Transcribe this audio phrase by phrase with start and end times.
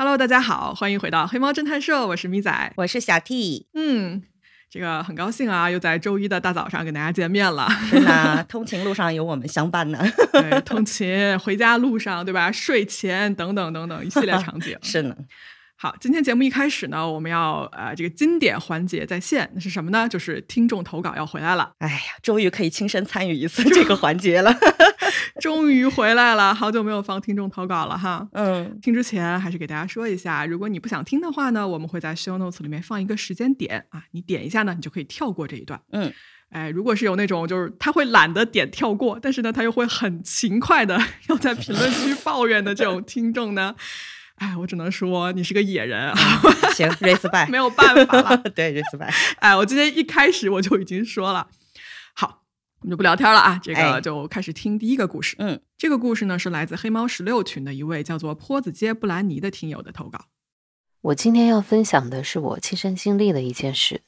[0.00, 3.66] Hello，大家好，欢迎回到黑猫侦探社，我是咪仔，我是小 T。
[3.74, 4.22] 嗯，
[4.70, 7.68] 这个很高兴啊，又在周一的大早上跟大家见面了。
[7.90, 9.98] 是呢，通勤路上有我们相伴呢。
[10.30, 12.52] 对， 通勤、回家路上，对吧？
[12.52, 14.78] 睡前等等等等一系列场景。
[14.82, 15.16] 是呢。
[15.80, 20.08] 好，今天节目一开始呢，我们要呃这个经典环节在线，那是什么呢？
[20.08, 21.70] 就是听众投稿要回来了。
[21.78, 24.52] 哎呀，终于可以亲身参与一次这个环节了，
[25.40, 28.26] 终于回来了，好久没有放听众投稿了哈。
[28.32, 35.80] 嗯，听之前还是给大家说一下，如果你不想听的话呢，我们会在 show notes 里面放一个时间点啊，你点一下呢，你就可以跳过这一段。
[35.92, 36.12] 嗯，
[36.50, 43.76] 哎，如果是有那种就是他会懒得点跳过，但是呢他又会很勤快的 要在评论区抱怨的这种听众呢。
[44.38, 46.14] 哎，我只能说你是个野人啊！
[46.74, 48.36] 行，respect，没有办法了。
[48.54, 49.12] 对，respect。
[49.40, 51.48] 哎，我今天一开始我就已经说了，
[52.14, 52.42] 好，
[52.80, 55.36] 我们就不聊天了啊，这个就开始听第一个故事。
[55.38, 60.26] 嗯，这个故事呢是来自黑猫十六群的一位叫做坡子街布兰妮的听友的投稿。
[61.00, 64.02] 我今天要分享的是我亲身经历的一件事，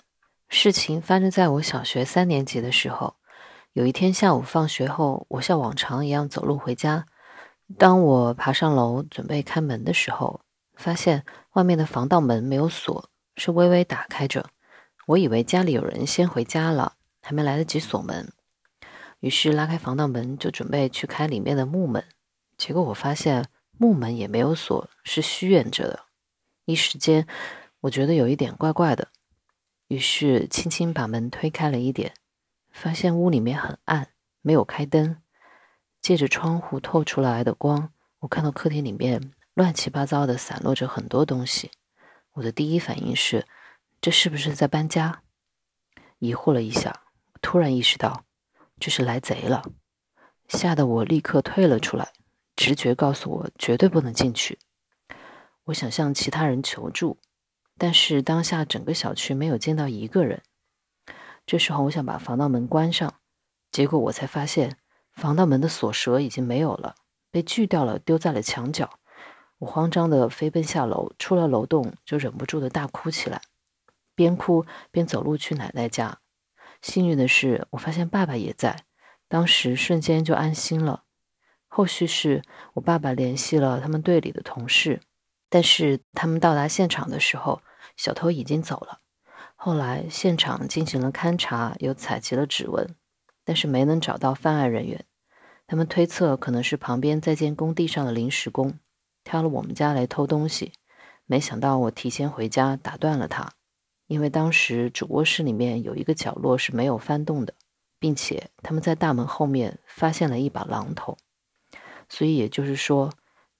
[0.48, 3.16] 事情发生在我小学三年级的时候。
[3.72, 7.06] 有一天下午放学后，我像往常一样走路回家。
[7.78, 10.40] 当我爬上楼准备开门的时候，
[10.74, 14.50] 发现外面的防盗门没有锁，是微微打开着。
[15.06, 18.32] 我以为家里有人先回家了，还没来得及锁门，
[19.20, 22.04] 于是拉开防盗门就准备去开里面的木门。
[22.56, 23.46] 结果我发现
[23.78, 26.00] 木门也没有锁，是虚掩着的。
[26.66, 27.26] 一时间，
[27.80, 29.08] 我觉得有一点怪怪的，
[29.88, 32.14] 于是轻轻把门推开了一点，
[32.70, 34.08] 发现屋里面很暗，
[34.42, 35.16] 没有开灯。
[36.00, 41.70] 借着窗户透出来的光，我看到客厅里面乱七八糟的散落着很多东西。
[42.32, 43.46] 我的第一反应是，
[44.00, 45.22] 这是不是在搬家？
[46.18, 47.02] 疑惑了一下，
[47.42, 48.24] 突然意识到
[48.78, 49.62] 这是来贼了，
[50.48, 52.12] 吓得我立刻退了出来。
[52.56, 54.58] 直觉告诉我绝对不能进去。
[55.64, 57.18] 我想向其他人求助，
[57.78, 60.42] 但是当下整个小区没有见到一个人。
[61.46, 63.14] 这时候我想把防盗门关上，
[63.70, 64.78] 结果我才发现。
[65.14, 66.94] 防盗门的锁舌已经没有了，
[67.30, 68.98] 被锯掉了，丢在了墙角。
[69.58, 73.42] 我慌张地飞奔下楼，出了楼栋就忍不住的大哭起来，
[74.14, 76.20] 边哭边走路去奶奶家。
[76.80, 78.84] 幸运的是，我发现爸爸也在，
[79.28, 81.04] 当时瞬间就安心了。
[81.68, 82.42] 后续是
[82.72, 85.02] 我爸爸联系了他们队里的同事，
[85.50, 87.60] 但是他们到达现场的时候，
[87.96, 89.00] 小偷已经走了。
[89.54, 92.96] 后来现场进行了勘查，又采集了指纹，
[93.50, 95.04] 但是没能找到犯案人员。
[95.66, 98.78] 他们推测可能是旁边在建工地上的临时工，
[99.24, 100.72] 挑了我们家来偷东西。
[101.26, 103.50] 没想到我提前回家打断了他，
[104.06, 107.52] 因为当时主卧室里面有一个角落是没有翻动的，
[107.98, 111.18] 并且他们在大门后面发现了一把榔头。
[112.08, 113.12] 所以也就是说，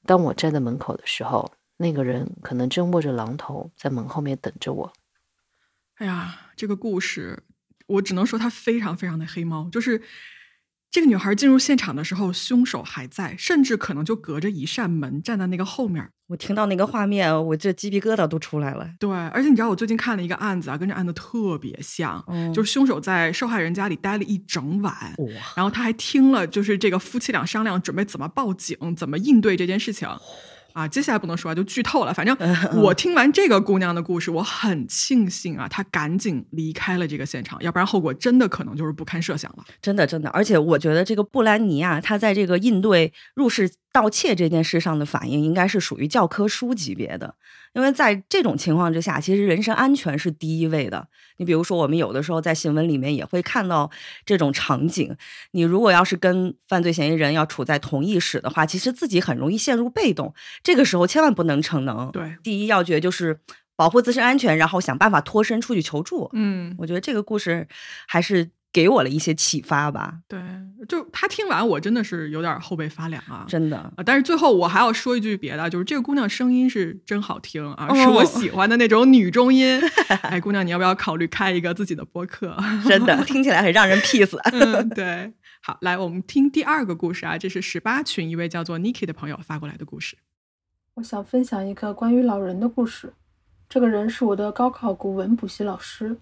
[0.07, 4.93] 当我站在门口的时候，那个人可能正握着榔头在门后面等着我。
[5.97, 7.43] 哎呀，这个故事
[7.91, 10.01] 我只能说它非常非常的黑猫，就是。
[10.93, 16.05] 这个女孩进入现场的时候，凶手还在，甚至可能就隔着一扇门站在那个后面。
[16.27, 18.91] 我听到那个画面，我这鸡皮疙瘩都出来了。
[18.99, 22.21] 对，而且你知道，我最近看了一个案子啊，跟这案子特别像，
[22.53, 25.15] 就是凶手在受害人家里待了一整晚，
[25.55, 30.09] 然后他还听了，就是这个夫妻俩商量准备怎么报警、怎么应对这件事情。
[30.73, 32.15] 啊，接下来不能说啊，就剧透了。
[32.15, 32.37] 反正
[32.81, 39.65] 我听完这个姑娘的故事，我很庆幸啊，她赶紧离开了这个现场，要不然后果真的可能就是不堪设想了。
[39.83, 47.35] 真的，真的，而且我觉得这个布兰妮啊，她在这个应对入室盗窃这件事上的反应，应该是属于教科书级别的。
[47.73, 51.07] 因为在这种情况之下，其实人身安全是第一位的。
[51.37, 53.91] 你比如说，我们有的时候在新闻里面也会看到
[54.27, 55.17] 这种场景。
[55.53, 60.35] 你如果要是跟犯罪嫌疑人要处在同一室的话，其实自己很容易陷入被动。
[60.63, 62.11] 这个时候千万不能逞能。
[62.11, 63.41] 对，第一要诀就是
[63.77, 66.29] 保护自身安全，然后想办法脱身出去求助。
[66.33, 67.69] 嗯，我觉得这个故事
[68.07, 68.51] 还是。
[68.73, 70.21] 给我了一些启发吧。
[70.29, 70.41] 对，
[70.89, 73.93] 就他听完，我真的是有点后背发凉啊，真的。
[74.05, 79.81] 但是最后我还要说一句别的，就是这个姑娘声音是真好听啊，是我喜欢的那种女中音。
[80.23, 82.57] 哎，姑娘，你要不要考虑开一个自己的播客？
[82.87, 84.37] 真的，听起来很让人 peace。
[84.53, 85.33] 嗯，对。
[85.63, 90.17] 好，来，我们听第二个故事啊，这是十八群一位叫做 Niki 的朋友发过来的故事。
[90.95, 93.13] 我想分享一个关于老人的故事。
[93.69, 96.17] 这个人是我的高考古文补习老师，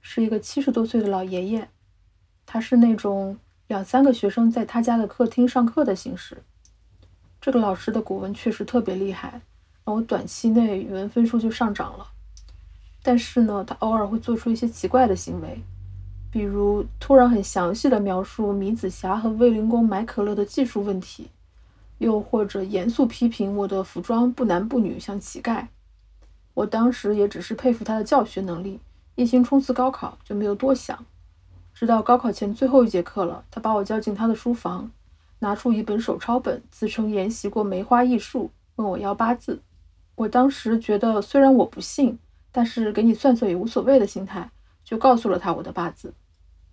[0.00, 1.68] 是一个七十多岁的老爷爷。
[2.46, 6.42] 他是那种两三个学生在他家的客厅上课的形式。
[7.40, 9.42] 这个老师的古文确实特别厉害，
[9.84, 12.06] 让我短期内语文分数就上涨了。
[13.02, 15.60] 但是呢，他偶尔会做出一些奇怪的行为，
[16.30, 21.30] 比如突然很详细的描述米子霞和卫灵公买可乐的技术问题，
[21.98, 25.66] 又或者严肃批评我的服装不男不女，像乞丐。
[26.54, 28.80] 我当时也只是佩服他的教学能力，
[29.14, 31.04] 一心冲刺高考，就没有多想。
[31.76, 34.90] 直到高考前最后一节课了，他把我叫进他的书房，
[35.40, 39.60] 拿出一本手抄本，自称研习过梅花易数，问我要八字。
[40.14, 42.18] 我当时觉得，虽然我不信，
[42.50, 44.50] 但是给你算算也无所谓的心态，
[44.84, 46.14] 就告诉了他我的八字。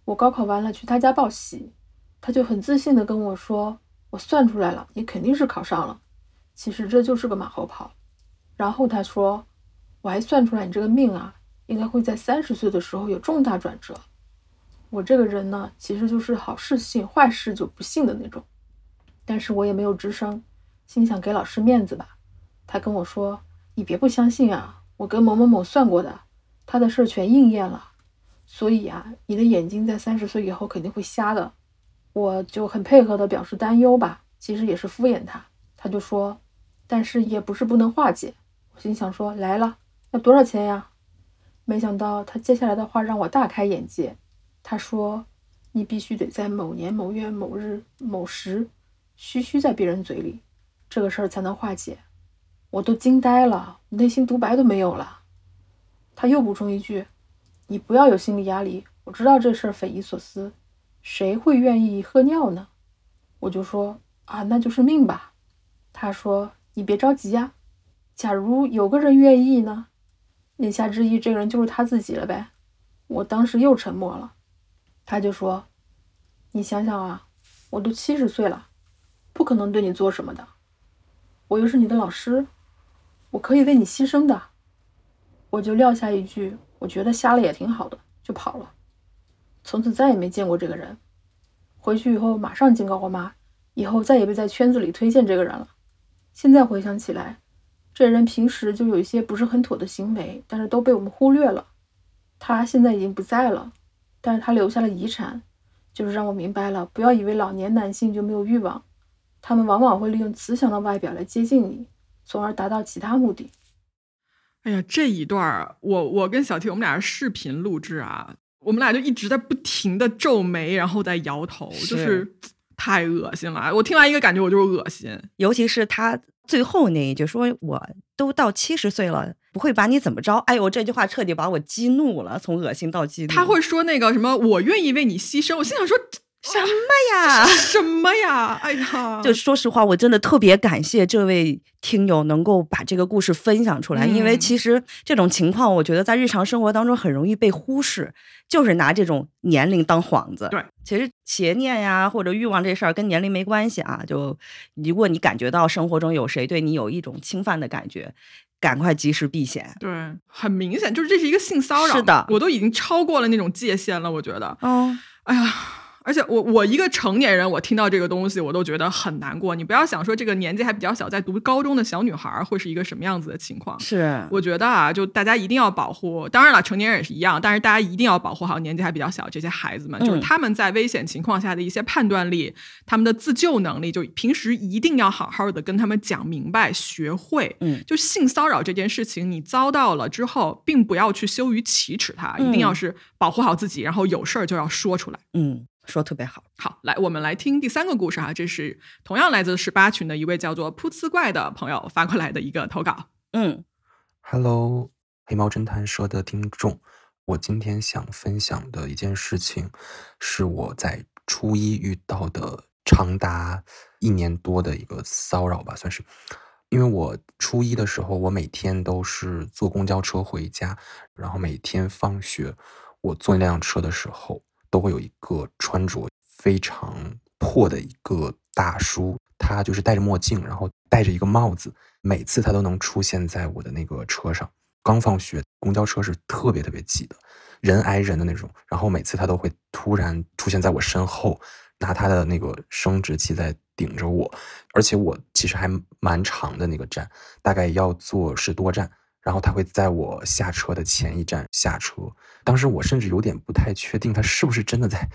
[0.06, 1.74] 我高考完了去他家报喜，
[2.22, 3.78] 他就很自信地跟我说
[4.12, 6.00] ：“我算出来了，你肯定是考上了。”
[6.56, 7.92] 其实这就是个马后炮。
[8.56, 9.46] 然后他说
[10.00, 11.36] ：“我还算出来你这个命啊，
[11.66, 13.94] 应该会在三十岁的时候有重大转折。”
[14.94, 18.44] 我这个人呢，其实就是好事信，坏事就不信的那种。
[19.26, 20.44] 但是我也没有吱声，
[20.86, 22.10] 心想给老师面子吧。
[22.68, 23.42] 他跟我说
[23.74, 26.20] ：“你别不相信啊，我跟某某某算过的，
[26.68, 27.90] 他的事儿全应验了。
[28.46, 31.54] 所以啊，你的眼睛在三十岁以后肯定会瞎的。”
[32.14, 35.44] 我就很配合的表示担忧吧，其实也是敷衍他。
[35.76, 36.38] 他就说
[36.86, 38.36] ：“但是也不是不能化解。”
[38.76, 39.78] 我心想说：“来了，
[40.12, 40.90] 要多少钱呀？”
[41.66, 44.16] 没想到他接下来的话让我大开眼界。
[44.64, 45.26] 他说
[45.74, 48.70] ：“你必须得在某年某月某日某时，
[49.18, 50.40] 嘘嘘在别人嘴里，
[50.90, 52.00] 这个事儿才能化解。”
[52.72, 55.20] 我都惊呆了，内心独白都没有了。
[56.16, 57.06] 他又补充一句
[57.68, 60.54] ：“你不要有心理压力，我知道这事儿匪夷所思，
[61.02, 62.70] 谁会愿意喝尿呢？”
[63.42, 65.34] 我就说：“啊，那就是命吧。”
[65.94, 67.54] 他说：“你别着急呀，
[68.16, 69.88] 假如有个人愿意呢？”
[70.58, 72.48] 言下之意，这个人就是他自己了呗。
[73.08, 74.34] 我当时又沉默了。
[75.06, 75.66] 他就说
[76.54, 77.28] ：“你想想啊，
[77.70, 78.68] 我都七十岁了，
[79.34, 80.48] 不可能对你做什么的。
[81.48, 82.48] 我又是你的老师，
[83.32, 84.42] 我可以为你牺牲的。”
[85.52, 88.72] 我就撂下一句：“我觉得瞎了也挺好的。”就跑了。
[89.64, 90.98] 从此再也没见过这个人。
[91.78, 93.34] 回去以后马上警告我妈，
[93.74, 95.68] 以后再也别在圈子里推荐这个人了。
[96.34, 97.42] 现在回想起来，
[97.94, 101.68] 这人平时就有一些不是很妥的行为，但是都被我们忽略了。
[102.40, 103.74] 他现在已经不在了。
[104.26, 105.44] 但是他留下了遗产，
[105.94, 108.82] 就是让我明白了，不要以为老年男性就没有欲望，
[109.42, 111.88] 他们往往会利用慈祥的外表来接近你，
[112.24, 113.52] 从而达到其他目的。
[114.62, 122.34] 哎呀，这一段儿，我我跟小 T 我们俩是视频录制啊，我们俩就一直在不停的皱眉，然后在摇头，就是
[122.78, 123.76] 太恶心了。
[123.76, 126.18] 我听完一个感觉，我就是恶心，尤其是他
[126.48, 129.34] 最后那一句，说我都到七十岁了。
[129.54, 130.38] 不会把你怎么着？
[130.48, 133.28] 哎呦，这句话彻底把我激怒了，从恶心到激怒。
[133.28, 135.58] 他会说那个什么，我愿意为你牺牲。
[135.58, 135.96] 我心想说
[136.42, 136.68] 什么
[137.16, 137.46] 呀？
[137.46, 138.60] 什么呀？
[138.64, 139.22] 哎呀！
[139.22, 148.12] 就说实话，我真的特别感谢这位听友能够把这个故事分享出来，因为其实这种情况，我觉得在日常生活当中很容易被忽视，
[148.54, 150.48] 就是拿这种年龄当幌子。
[150.52, 154.04] 对，其实邪念呀或者欲望这事儿跟年龄没关系啊。
[154.06, 154.38] 就
[154.76, 158.14] 如果你感觉到生活中有谁对你有一种侵犯的感觉。
[158.60, 159.76] 赶快及时避险。
[159.78, 159.90] 对，
[160.26, 161.98] 很明显就是这是一个性骚扰。
[161.98, 164.58] 是的，我都已经超过了那种界限了，我觉得。
[164.62, 165.54] 嗯，哎呀。
[166.04, 169.56] 而且我我一个成年人，我听到这个东西，我都觉得很难过。
[169.56, 173.80] 你不要想说这个年纪还比较小，在读高中的小女孩会是一个什么样子的情况。
[173.80, 176.28] 是，我觉得啊，就大家一定要保护。
[176.30, 182.54] 当然了，成年人也是一样，但是大家一定要保护好年纪还比较小这些孩子们，就是他们在危险情况下的一些判断力，
[182.86, 187.56] 他们的自救能力，就平时一定要好好的跟他们讲明白，学会。
[187.62, 195.20] 嗯，就性骚扰这件事情，你遭到了之后，并不要去羞于启齿它，一定要是保护好自己，然后有事儿就要说出来。
[195.34, 195.66] 嗯。
[195.86, 198.34] 说特别好，好来，我们来听第三个故事哈。
[198.34, 203.10] 这是同样来自十八群的一位叫做“噗呲怪”的朋友发过来的一个投稿。
[203.32, 203.66] 嗯
[204.22, 204.92] ，Hello，
[205.26, 206.80] 黑猫侦探社的听众，
[207.26, 209.70] 我今天想分享的一件事情，
[210.20, 213.64] 是我在初一遇到的长达
[214.00, 216.04] 一年多的一个骚扰吧，算是。
[216.70, 220.78] 因为我初一的时候，我每天都是坐公交车回家，
[221.14, 222.56] 然后每天放学，
[223.02, 224.42] 我坐那辆车的时候。
[224.74, 226.98] 都会有一个穿着非常
[227.38, 234.50] 破的一个大叔，他就是戴着墨镜，然后戴着一个帽子，每次他都能出现在我的那个车上。
[234.82, 237.16] 刚放学，公交车是特别特别挤的，
[237.62, 238.50] 人挨人的那种。
[238.68, 241.40] 然后每次他都会突然出现在我身后，
[241.78, 244.34] 拿他的那个生殖器在顶着我，
[244.74, 247.08] 而且我其实还蛮长的那个站，
[247.44, 248.90] 大概要坐十多站。
[249.24, 252.02] 然后他会在我下车的前一站下车，
[252.44, 255.10] 当时我甚至有点不太确定他是不是真的在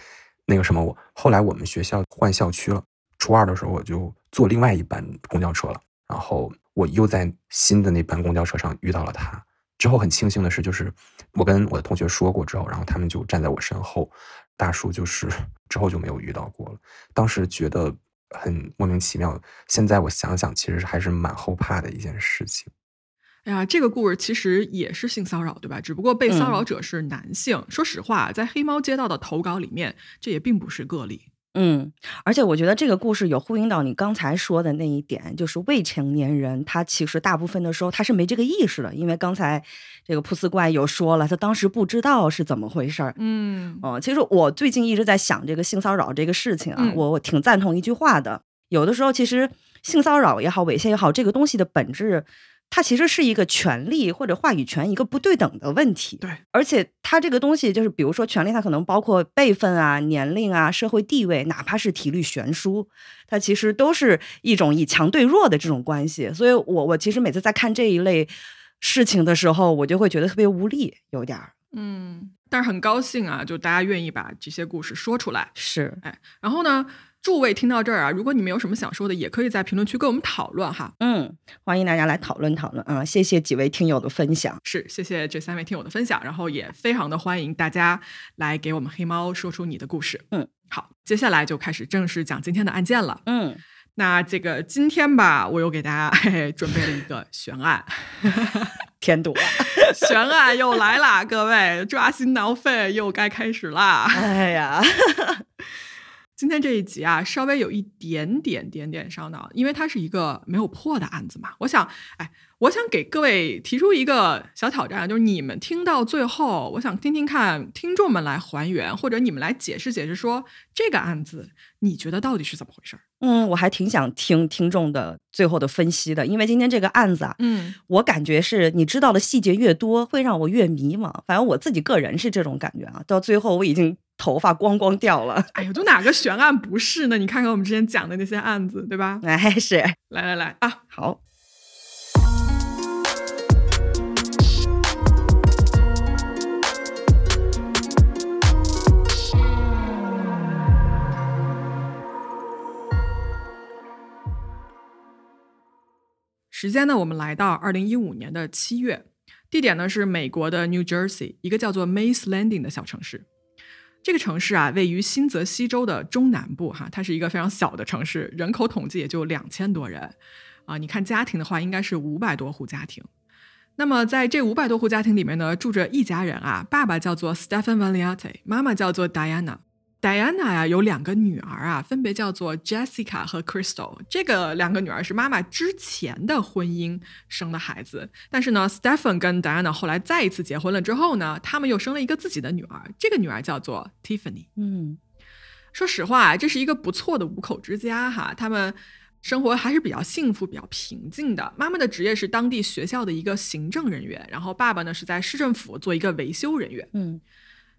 [0.47, 0.97] 那个什么我。
[1.13, 2.83] 后来我们学校换校区了，
[3.19, 9.45] 初二的时候我就坐另外一班公交车了，然后我又在新的那班公交车上遇到了他。
[9.77, 10.93] 之后很庆幸的是，就是
[11.35, 14.11] 我跟我的同学说过之后，然后他们就站在我身后，
[14.57, 15.29] 大叔就是
[15.69, 16.79] 之后就没有遇到过了。
[17.15, 17.95] 当时觉得
[18.31, 19.41] 很莫名其妙。
[19.69, 22.73] 现在我想想，其实还是蛮后怕的一件事情。
[23.49, 25.81] 哎呀，这个故事其实也是性骚扰，对吧？
[25.81, 27.65] 只不过被骚扰者是男性。
[27.71, 31.23] 说实话，在黑猫街道的投稿里面，这也并不是个例。
[31.55, 31.91] 嗯，
[32.25, 39.65] 而且我觉得这个故事有呼应到你刚才说的那一点，就是未成年人他其实大部分的时候他是没这个意识的，因为刚才
[40.05, 43.15] 这个噗斯怪有说了，他当时不知道是怎么回事儿。
[43.17, 49.51] 嗯，哦，其实我最近一直在想这个性骚扰这个事情啊，我我挺赞同一句话的，有的时候其实
[49.83, 52.27] 性骚扰也好，猥亵也好，这个东西的本质。
[52.71, 62.89] 它其实是一个权利或者话语权一个不对等的问题，对，而且它这个东西就是，比如说权利，它可能包括辈分啊、年龄啊、社会地位，哪怕是体力悬殊，
[63.27, 66.33] 它其实都是一种以强对弱的这种关系。
[66.33, 68.29] 所以，我我其实每次在看这一类
[68.81, 76.87] 事情的时候，我就会觉得特别无力，有点儿，嗯，但是很高兴啊，就大家愿意把这些故事说出来，是，哎，然后呢？
[77.21, 80.95] 诸位听到这儿啊，如果你们有什么想说的，也可以在评论区跟我们讨论哈。
[81.01, 83.05] 嗯，欢迎大家来讨论讨论啊！
[83.05, 88.01] 谢谢几位听友的分享，是谢谢这三位听友的分享，然后也非常的欢迎大家
[88.37, 90.21] 来给我们黑猫说出你的故事。
[90.31, 93.21] 嗯，好，接下来就开始正式讲今天的案件了。
[93.27, 93.59] 嗯，
[93.97, 97.85] 那这个今天吧，我又给大家嘿嘿准备了一个悬案，
[99.01, 99.43] 添堵了，
[99.93, 104.07] 悬案又来啦，各位抓心挠肺，又该开始啦！
[104.15, 104.81] 哎呀。
[106.39, 111.49] 今天这一集啊，稍微有一点点点点烧脑，因为它是一个没有破的案子嘛。
[111.59, 111.85] 我想，
[112.19, 123.03] 哎，我想给各位提出一个小挑战，就是你们听到最后，我想听听看听众们来还原，或者你们来解释解释，说这个案子你觉得到底是怎么回事儿？
[123.19, 131.13] 嗯，我还挺想听听众的最后的分析的，因为今天这个案子啊，嗯，我感觉是你知道的细节越多，会让我越迷茫。
[131.27, 133.97] 反正我自己个人是这种感觉啊，到最后我已经。
[134.19, 137.17] 头发光光掉了，哎呦，都哪个悬案不是呢？
[137.17, 139.21] 你看看我们之前讲的那些案子，对吧？
[139.23, 139.77] 哎，是，
[140.09, 141.23] 来来来啊，好。
[156.51, 156.99] 时间呢？
[156.99, 159.07] 我们来到二零一五年的七月，
[159.49, 163.27] 地点呢是美国的 New Jersey，一个叫做 Mays Landing 的小城市。
[164.03, 170.15] 这个城市啊，位于新泽西州的中南部，哈，它是一个非常小的城市，人口统计也就两千多人，
[170.65, 173.05] 啊，你看家庭的话，应该是五百多户家庭。
[173.77, 179.59] 那么在这五百多户家庭里面呢，住着一家人啊，爸爸叫做 Stephen Valiante，妈妈叫做 Diana。
[180.01, 183.99] Diana 呀，有两个女儿啊，分别叫做 Jessica 和 Crystal。
[184.09, 192.95] 这个两个女儿是妈妈之前的婚姻生的孩子，但是呢，Stephen 跟 Diana 后来再一次结婚了之后呢，他们又生了一个自己的女儿。
[192.97, 194.47] 这个女儿叫做 Tiffany。
[194.55, 194.99] 嗯，
[195.73, 198.73] 说实话，这是一个不错的五口之家哈，他们
[199.21, 201.53] 生活还是比较幸福、比较平静的。
[201.57, 206.89] 妈妈的职业是当地学校的一个行政人员，然后爸爸呢是在市政府做一个维修人员。
[206.93, 207.21] 嗯。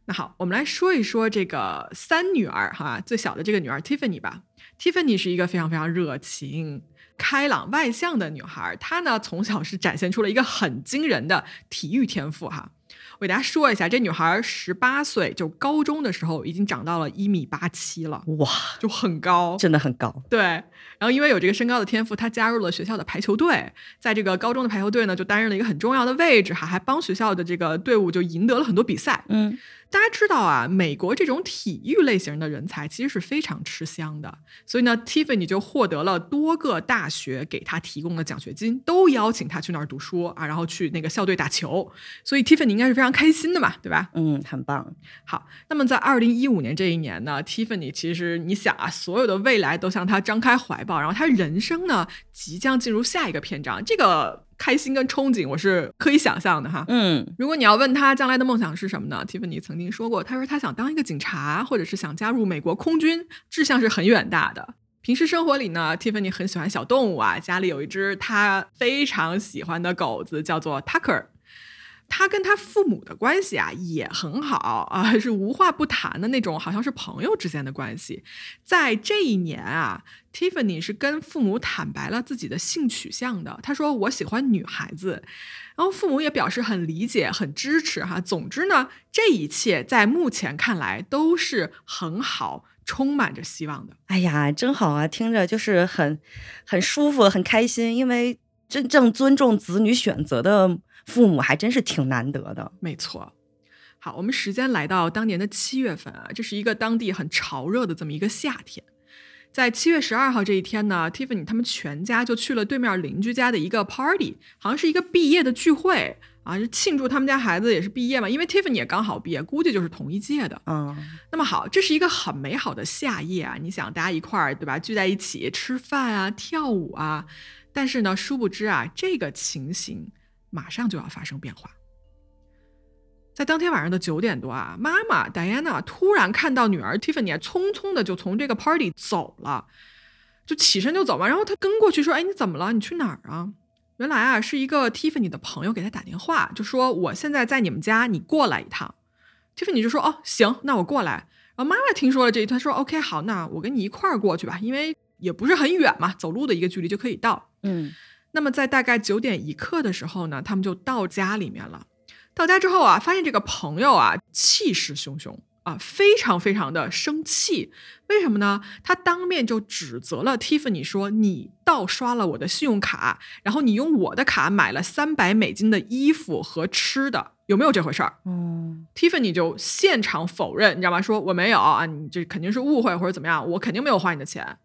[0.10, 4.42] 那好，我们来说一说这个三女儿哈，最小的这个女儿 Tiffany 吧。
[4.80, 6.82] Tiffany 是一个非常非常热情、
[7.16, 12.72] 开朗、外向的女孩，她呢从小是展现出了一个很惊人的体育天赋哈。
[13.20, 18.50] 我给大家说一下，这女孩十八岁就高中的时候已经长到了一米八七了，哇，
[18.80, 20.24] 就很高，真的很高。
[20.28, 29.60] 对，然后因为有这个身高的天赋，她加入了学校的排球队，在这个高中的排球队呢就担任了一个很重要的位置哈，还帮学校的这个队伍就赢得了很多比赛，嗯。
[29.92, 41.92] 大家知道啊，美国这种体育类型的人才其实是非常吃香的，所以呢，Tiffany 就获得了多个大学给他提供的奖学金，都邀请他去那儿读书啊，然后去那个校队打球，
[42.24, 44.10] 所以 Tiffany 应该是非常开心的嘛，对吧？
[44.14, 44.96] 嗯，很棒。
[45.26, 54.49] 好，那么在二零一五年这一年呢，Tiffany 其实你想啊，所有的未来都向他张开怀抱，然后他人生呢即将进入下一个篇章，这个。
[54.60, 56.86] 开心跟憧憬，我是可以想象的哈。
[56.90, 64.76] 嗯，如果你要问他将来的梦想是什么呢？Tiffany 曾经说过，他说他想当一个警察，或者是想加入美国空军，志向是很远大的。
[65.02, 71.24] 平时生活里呢，Tiffany 很喜欢小动物啊，家里有一只他非常喜欢的狗子，叫做 Tucker。
[72.10, 74.58] 他跟他父母的关系啊也很好
[74.92, 78.24] 啊， 是无话不谈的那种，好像是朋友之间的关系。
[78.64, 83.60] 在这一年啊，Tiffany 是跟父母坦白了自己的性取向的。
[83.62, 85.24] 他说：“我喜欢女孩子。”
[85.78, 88.20] 然后父母也表示很理解、很支持哈。
[88.20, 93.96] 总之呢，这一切在目前看来都是很好，充满着希望的。
[94.08, 96.20] 哎呀，真好啊，听着就是很
[96.66, 98.38] 很舒服、很开心，因为
[98.68, 100.80] 真正尊重子女选择的。
[101.10, 103.34] 父母还真是挺难得的，没错。
[103.98, 108.86] 好，我们时间来到当年的七月份啊，这是一个当地很潮热的这么一个夏天。
[109.52, 120.62] 在七月十二号这一天呢，Tiffany 他们全家就去了对面邻居家的一个 party，好像是一个毕业的聚会啊，是庆祝他们家孩子也是毕业嘛，因为 Tiffany 也刚好毕业，估计就是同一届的。
[120.68, 120.96] 嗯，
[121.32, 127.26] 那么好，这是一个很美好的夏夜啊，你想大家一块儿对吧，聚在一起吃饭啊，跳舞啊，
[127.74, 130.08] 但是呢，殊不知啊，这个情形
[130.50, 131.70] 马上就要发生变化。
[133.34, 139.66] 在当天晚上的九点多啊，妈妈 Diana 突然看到女儿 Tiffany 匆匆的就从这个 party 走了，
[140.46, 141.28] 就起身就走嘛。
[141.28, 142.74] 然后她跟过去说：“哎，你怎么了？
[142.74, 143.54] 你去哪儿啊？”
[143.98, 148.96] 原来啊，是一个 Tiffany 的朋友给她打电话，就说：“我现在在你们家，你过来一趟。
[149.56, 157.92] ”Tiffany 就说：“哦，行，那我过来。”然后妈妈听说了这一段，说：“OK，好，那我跟你一块儿过去吧，因为也不是很远嘛，走路的一个距离就可以到。”嗯，
[158.32, 161.86] 那么在大概九点一刻的时候呢，他们就到家里面了。
[162.34, 167.74] 到家之后啊，发现这个朋友啊气势汹汹啊，非常非常的生气。
[168.08, 168.62] 为什么呢？
[168.82, 181.02] 他当面就指责了 Tiffany 说：“你盗刷了我的信用卡，然后你用我的卡买了三百美金的衣服和吃的，有没有这回事儿？”嗯，Tiffany 就现场否认，你知道吗？
[181.02, 184.58] 说我没有啊，你这肯定是误会或者怎么样，我肯定没有花你的钱。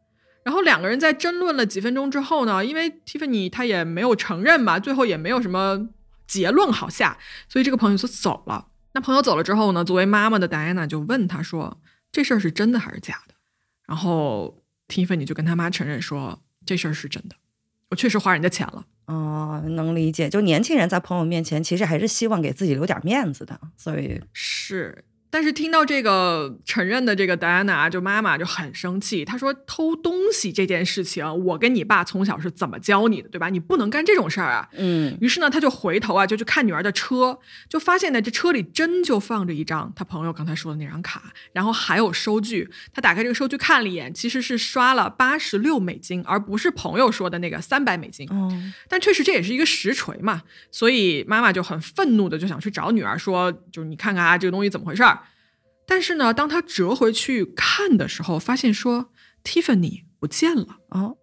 [0.45, 5.89] 然后两个人在争论了几分钟之后呢，因为 Tiffany 他也没有承认嘛，最后也没有什么。
[6.27, 7.19] 结论好下，
[7.51, 8.69] 所以这个朋友就走了。
[8.95, 9.85] 那朋友走了之后呢？
[9.85, 13.35] 作为妈妈的戴安娜就问他说：“这事儿是真的还是假的？”
[13.87, 17.37] 然后 Tiffany 就跟他妈承认说：“这事儿是真的，
[17.91, 20.31] 我确实花人家钱了。”哦，能理解。
[20.31, 25.05] 就年轻人在朋友面前，其实还是希望给自己留点面子的，所以是。
[25.35, 33.49] 但是听到这个承认的这个戴安娜就妈妈就很生气，她说偷东西这件事情，我跟你爸从小是怎么教你的，对吧？
[33.49, 34.69] 你不能干这种事儿啊。
[34.77, 35.19] 嗯。
[35.21, 37.37] 于是呢，她就回头啊，就去看女儿的车，
[37.69, 42.71] 就发现呢，这车里真就放着一张她朋友刚才说的那张卡，然后还有收据。
[42.93, 48.25] 她打开这个收据看了一眼，其实是刷了八十六美金，而不是朋友说的那个三百美金。
[48.31, 48.49] 哦。
[48.89, 55.19] 但确实这也是一个实锤嘛，所以妈妈就很愤怒的就想去找女儿说，就是你看看啊，这个东西怎么回事儿。
[55.87, 59.13] 但是呢，当他折回去看的时候，发现说
[59.45, 61.19] Tiffany 不见了哦。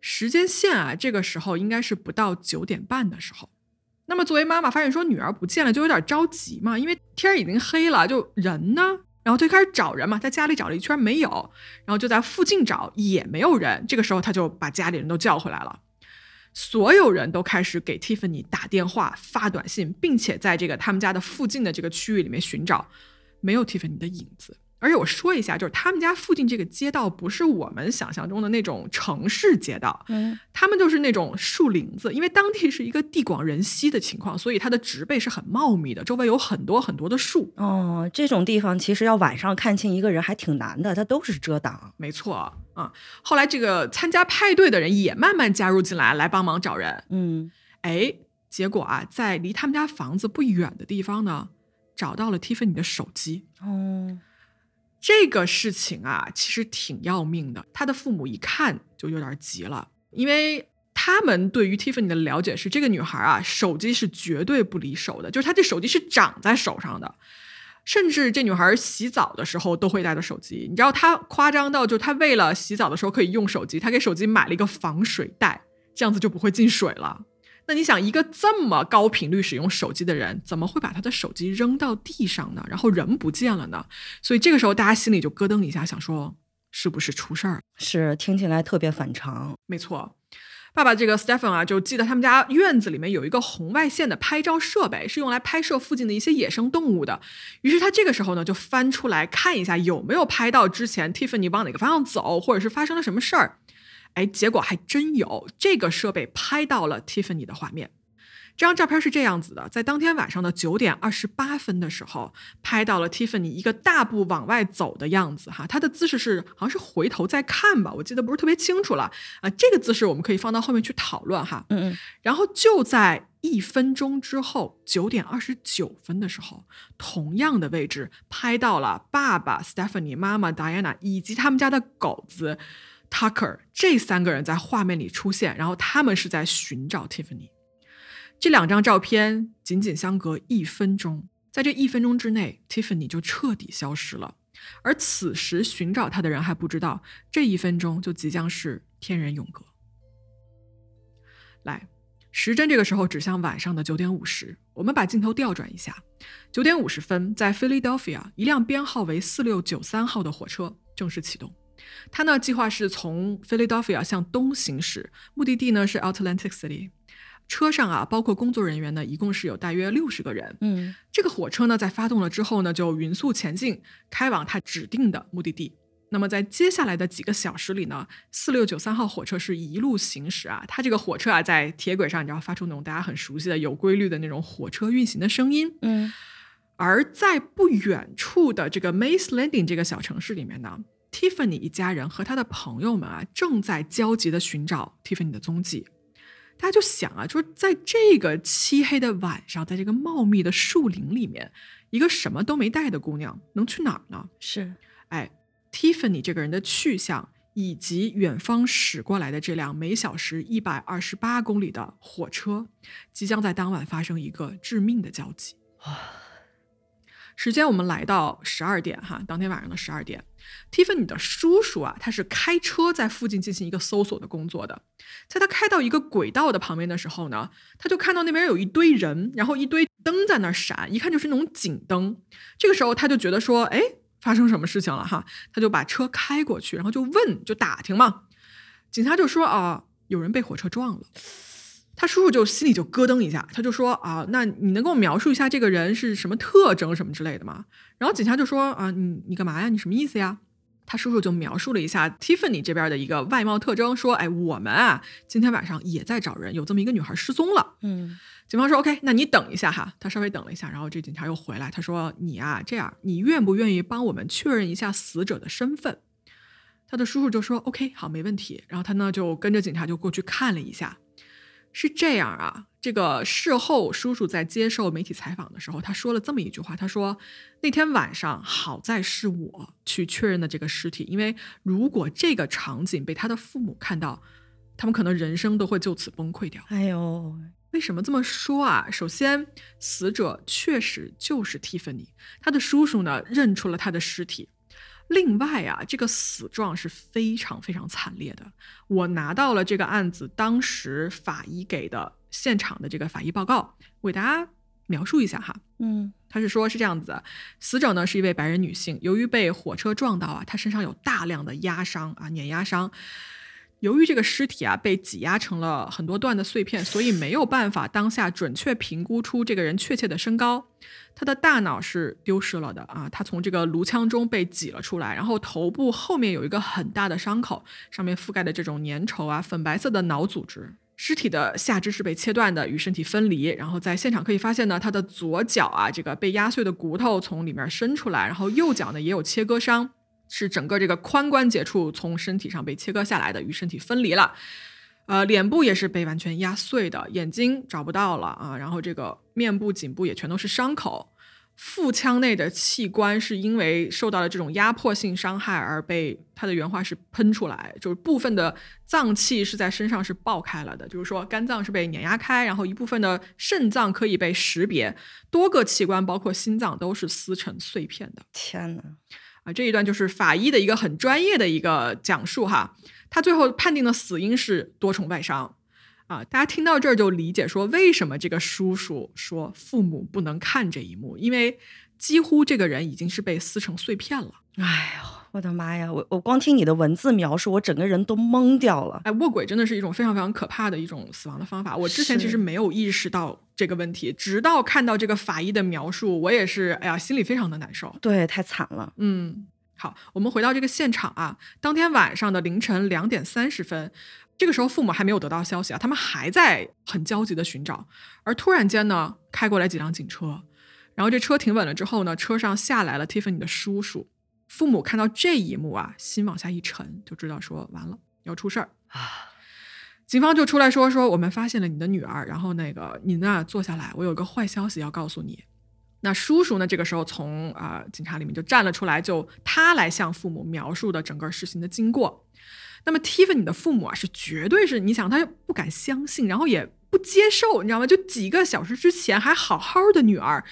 [0.00, 3.50] 时间线啊，这个时候应该是不到九点半的时候。
[4.06, 8.82] 那么作为妈妈，发现说女儿不见了，就有点着急嘛，因为天已经黑了，就人呢，
[9.22, 11.28] 然后就开始找人嘛，在家里找了一圈没有，
[11.84, 13.84] 然后就在附近找也没有人。
[13.86, 15.79] 这个时候他就把家里人都叫回来了。
[16.52, 22.86] 所有人都开始给 Tiffany 打电话、发短信，并且在这个他们家的附近的这个区域里面寻找，
[23.40, 24.56] 没有 Tiffany 的影子。
[24.82, 37.52] 而且我说一下，就是他们家附近这个街道不是我们想象中的那种城市街道，嗯，他们就是那种树林子，因为当地是一个地广人稀的情况，所以它的植被是很茂密的，周围有很多很多的树。
[37.56, 41.92] 哦，这种地方其实要晚上看清一个人还挺难的，它都是遮挡。
[41.98, 47.04] 没错啊，后来这个参加派对的人也慢慢加入进来，来帮忙找人。
[47.10, 47.50] 嗯，
[47.82, 48.14] 哎，
[48.48, 51.48] 结果啊，在离他们家房子不远的地方呢，
[51.94, 53.46] 找到了 Tiffany 的手机。
[53.60, 54.18] 哦。
[55.02, 57.64] 这个事情啊，其实挺要命的。
[57.72, 67.14] 他的父母一看就有点急了，因为他们对于 Tiffany 的了解是，这个女孩啊，手机是绝对不离手的，就是她这手机是长在手上的，
[67.90, 70.68] 甚至这女孩洗澡的时候都会带着手机。
[70.70, 75.60] 你知道她夸张到，就她为了洗澡的时候可以用手机，她给手机买了一个防水袋，
[75.92, 77.22] 这样子就不会进水了。
[77.66, 82.64] 那你想，一个这么高频率使用手机的人，怎么会把他的手机扔到地上呢？
[82.68, 83.84] 然后人不见了呢？
[84.22, 86.36] 所以这个时候，大家心里就咯噔一下，想说
[86.70, 87.60] 是不是出事儿？
[87.76, 89.56] 是，听起来特别反常。
[89.66, 90.14] 没错，
[90.72, 97.20] 爸爸这个 Stephen 啊，就记得他们家院子里面有一个红外线的拍照设备，是用来拍摄附近的一些野生动物的。
[97.62, 103.58] 于是他这个时候呢，就翻出来看一下有没有拍到之前 Tiffany 往哪个方向走，或者是发生了什么事儿。
[104.14, 107.90] 哎，结果还真有，这个设备拍到了 Tiffany 的画面。
[108.60, 112.30] 这张照片是这样子的，在当天晚上的九点二十八分的时候，
[112.62, 115.50] 拍到了 Tiffany 一个大步往外走的样子。
[115.50, 119.10] 哈，她的姿势是好像是回头在看吧，我记得不是特别清楚了。
[119.40, 121.64] 啊，这个姿势我们可以放到后面去讨论哈。
[121.70, 121.98] 嗯嗯。
[122.20, 126.64] 然后就在一分钟之后，九点二十九分的时候，
[126.98, 132.58] 同样的位置拍到了爸爸 Stephanie、妈妈 Diana 以及他们家的狗子。
[133.08, 137.48] Tucker 这三个人在画面里出现，然后他们是在寻找 Tiffany。
[138.40, 144.36] 这两张照片仅仅相隔一分钟，在这一分钟之内，Tiffany 就彻底消失了。
[144.82, 149.62] 而此时寻找他的人还不知道，这一分钟就即将是天人永隔。
[151.64, 151.86] 来，
[152.32, 156.02] 时针这个时候指向晚上的九点五十，我们把镜头调转一下，
[156.50, 161.54] 九点五十分，在 Philadelphia，一辆编号为四六九三号的火车正式启动。
[162.10, 166.90] 他呢计划是从 Philadelphia 向东行驶，目的地呢是 Atlantic City。
[167.50, 170.56] 车上啊，包括工作人员呢，一共是有大约六十个人。
[170.60, 175.74] 嗯，这个火车呢，在发动了之后呢，就匀速前进，开往它指定的目的地。
[176.12, 185.76] 那么在接下来的几个小时里呢，四六九三号火车是一路行驶啊，它这个火车啊，在铁轨上，你知道发出那种大家很熟悉的有规律的那种火车运行的声音。
[185.82, 186.12] 嗯，
[186.76, 190.78] 而在不远处的这个 Mays Landing 这个小城市里面呢
[191.10, 195.86] ，Tiffany 一家人和他的朋友们啊，正在焦急的寻找 Tiffany 的踪迹。
[196.60, 201.50] 大家就想啊，就是在这个漆黑的晚上，在这个茂密的树林里面，
[201.88, 204.28] 一个什么都没带的姑娘能去哪儿呢？
[204.38, 204.74] 是，
[205.08, 205.30] 哎
[205.72, 212.66] ，Tiffany 这个人的去向，以及远方驶过来的这辆每小时一百二十八公里的火车，
[213.10, 215.54] 即将在当晚发生一个致命的交集。
[217.42, 220.22] 时间我们来到十二点哈，当天晚上的十二点
[220.70, 224.82] ，Tiffany 的叔叔啊，他是开车在附近进行一个搜索的工作的。
[225.26, 227.48] 在他开到一个轨道的旁边的时候呢，
[227.78, 232.14] 他就看到那边有一堆人，然后一堆灯在那闪，一看就是那种警灯。
[232.58, 233.80] 这个时候他就觉得说，哎，
[234.20, 235.24] 发生什么事情了哈？
[235.54, 238.24] 他就把车开过去，然后就问，就打听嘛。
[238.90, 241.06] 警察就说啊，有人被火车撞了。
[242.00, 247.66] 他叔叔就心里就咯噔一下，他就说啊，那你能给我描述一下这个人是什么特征什么之类的吗？
[247.98, 249.68] 然后警察就说啊，你你干嘛呀？
[249.68, 250.38] 你什么意思呀？
[250.86, 257.74] 他叔叔就描述了一下 Tiffany 这边的一个外貌特征，说，哎，我们啊今天晚上也在找人，有这么一个女孩失踪了。
[257.82, 259.92] 嗯，警方说 OK，那你等一下哈。
[260.00, 265.98] 他稍微等了一下，然后这警察又回来，他说你啊这样，你愿不愿意帮我们确认一下死者的身份？
[266.88, 268.64] 他的叔叔就说 OK，好，没问题。
[268.68, 270.96] 然后他呢就跟着警察就过去看了一下。
[271.72, 277.16] 是这样啊，这个事后叔叔在接受媒体采访的时候，他说了这么一句话，他说
[277.62, 284.22] 那天晚上好在是我去确认的这个尸体，因为如果这个场景被他的父母看到，
[284.76, 286.62] 他们可能人生都会就此崩溃掉。
[286.68, 287.38] 哎呦，
[287.72, 288.88] 为什么这么说啊？
[288.90, 289.46] 首先，
[289.78, 292.08] 死者确实就是 Tiffany，
[292.40, 294.48] 他的叔叔呢认出了他的尸体。
[295.10, 298.52] 另外啊，这个死状是非常非常惨烈的。
[298.86, 304.48] 我拿到了这个案子当时法医给的现场的这个法医报告，我给大家
[304.86, 305.54] 描述一下哈。
[305.78, 307.22] 嗯，他是说，是这样子，
[307.58, 312.90] 死者呢是一位白人女性，由于被火车撞到啊，她身上有大量的压伤啊，碾压伤。
[313.80, 320.68] 由于这个尸体啊被挤压成了很多段的碎片，所以没有办法当下准确评估出这个人确切的身高。
[321.14, 330.76] 他的大脑是丢失了的啊，他从这个颅腔中被挤了出来，然后头部后面有一个很大的伤口，上面覆盖的这种粘稠啊粉白色的脑组织。
[330.96, 333.44] 尸体的下肢是被切断的，与身体分离。
[333.44, 339.90] 然后在现场可以发现呢，他的左脚啊这个被压碎的骨头从里面伸出来，然后右脚呢也有切割伤。
[340.30, 344.32] 是整个这个髋关节处从身体上被切割下来的，与身体分离了。
[345.06, 348.56] 呃，脸部也是被完全压碎的，眼睛找不到了啊。
[348.56, 351.12] 然后这个面部、颈部也全都是伤口。
[351.56, 358.54] 腹腔内的器官是因为受到了这种压迫性伤害而被他的原话是喷出来，就是部分的
[358.86, 364.96] 脏器是在身上是爆开了的，就是说肝脏是被碾压开，然后一部分的肾脏可以被识别，
[365.30, 368.22] 多个器官包括心脏都是撕成碎片的。
[368.32, 368.82] 天哪！
[369.50, 372.76] 啊，这一段就是法医的一个很专业的一个讲述哈。
[373.10, 375.56] 他最后判定的死因是多重外伤。
[376.06, 381.58] 啊，大家听到这儿就理解说，为什么这个叔叔说父母不能看这一幕，因为
[381.98, 384.32] 几乎这个人已经是被撕成碎片了。
[384.56, 385.92] 哎呦，我的妈呀！
[385.92, 389.00] 我我光听你的文字描述，我整个人都懵掉了。
[389.04, 391.76] 哎，卧轨真的是一种非常非常可怕的一种死亡的方法。
[391.76, 397.94] 我之前其实没有意识到这个问题，直到看到这个法医的描述，我也是，哎呀，心里非常的难受。
[398.00, 398.94] 对，太惨了。
[398.96, 399.46] 嗯。
[399.76, 401.36] 好，我们回到这个现场啊。
[401.60, 403.92] 当天晚上的凌晨两点三十分，
[404.38, 407.86] 这个时候父母还没有得到消息啊，他们还在很焦急的寻找。
[408.22, 410.42] 而突然间呢，开过来几辆警车，
[410.94, 414.08] 然后这车停稳了之后呢，车上下来了 Tiffany 的叔叔。
[414.48, 419.29] 父母看到这一幕啊，心往下一沉，就知道说完了，要出事儿啊。
[420.10, 425.44] 警方就出来说说，我们发现了你的女儿，然后那个您啊坐下来，我有个坏消息要告诉你。
[426.00, 426.66] 那叔叔呢？
[426.66, 432.26] 这个时候从啊警察里面就站了出来，就他来向父母描述的整个事情的经过。
[432.84, 437.86] 那么 Tiffany 的父母啊，是绝对是你想他不敢相信，然后也不接受，你知道吗？
[437.86, 440.44] 就几个小时之前还好好的女儿，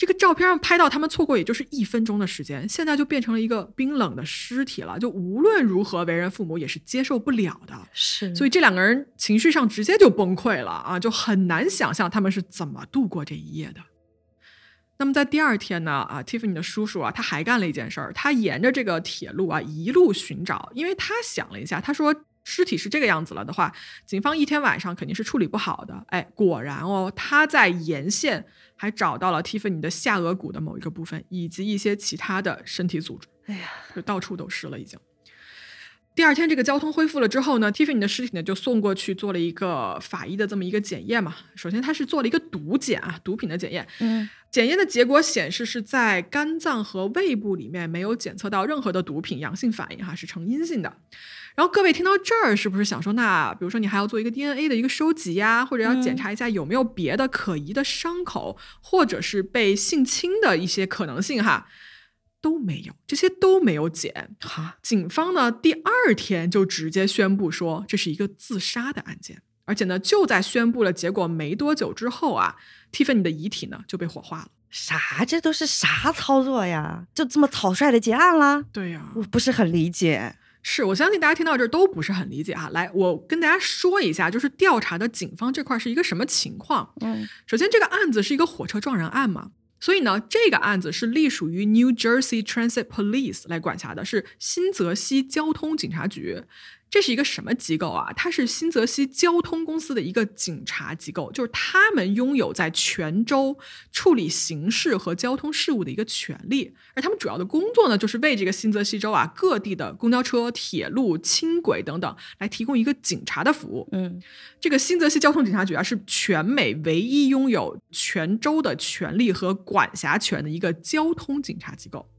[0.00, 4.98] 这个照片上拍到他们错过也就是一分钟的时间，现在就变成了一个冰冷的尸体了。
[4.98, 7.74] 就无论如何，为人父母也是接受不了的。
[7.92, 13.82] 是，所以这两个人情绪上直接就崩溃了啊，就很难想象他们是怎么度过这一夜的。
[14.96, 23.70] 那么在第二天呢，啊，Tiffany 的叔叔啊，他还干了一件事儿，他沿着这个铁路啊一路寻找，因为他想了一下，他说尸体是这个样子了的话，
[24.06, 26.02] 警方一天晚上肯定是处理不好的。
[26.08, 28.46] 哎，果然哦，他在沿线
[28.80, 33.28] 还找到了 Tiffany 的下颚骨的某一个部分，以及一些其他的身体组织。
[33.44, 34.98] 哎呀，就到处都是了，已经。
[36.14, 41.36] 第二天，这个交通恢复了之后呢，Tiffany 的尸体呢就送过去做了一个法医的这么一个检验嘛。
[41.54, 43.86] 首先，他是做了一个毒检啊，毒品的检验。
[43.98, 50.96] 嗯，检验的结果显示是在肝脏和胃部里面没有检测到任何的毒品阳性反应哈，是呈阴性的。
[51.60, 61.66] 然后各位听到这儿，是不是想说，那比如说你还要做一个 DNA 的一个收集呀，或者要检查一下有没有别的可疑的伤口，或者是被性侵的一些可能性哈？
[62.40, 64.34] 都没有，这些都没有检。
[64.40, 72.56] 哈，警方呢第二天就直接宣布说这是一个自杀的案件，而且呢就在宣布了结果没多久之后啊
[72.90, 74.48] ，Tiffany 的遗体呢就被火化了。
[74.70, 75.26] 啥？
[75.26, 77.04] 这都是啥操作呀？
[77.12, 78.64] 就这么草率的结案了？
[78.72, 80.36] 对呀，我不是很理解。
[80.62, 82.68] 是我相信大家听到这儿都不是很理解哈。
[82.70, 86.92] 来，我跟大家说一下，就是调查的警方这块是一个什么情况。
[87.00, 89.52] 嗯，首先这个案子是一个火车撞人案嘛。
[89.82, 96.42] 所以呢，这个案子是隶属于 New Jersey Transit Police 来管辖的，是新泽西交通警察局。
[96.90, 98.12] 这是一个什么机构啊？
[98.14, 103.56] 它是新泽西交通公司的一个警察机构，就是他们拥有在全州
[103.92, 106.74] 处理刑事和交通事务的一个权利。
[106.94, 113.88] 而他们主要的工作呢，就是为这个新泽西州啊各地的公交车、铁路、轻轨等等来提供一个警察的服务。
[113.92, 114.20] 嗯，
[114.60, 122.10] 这个新泽西交通警察局啊，是全美唯一拥有全州的权利和管辖权的一个交通警察机构。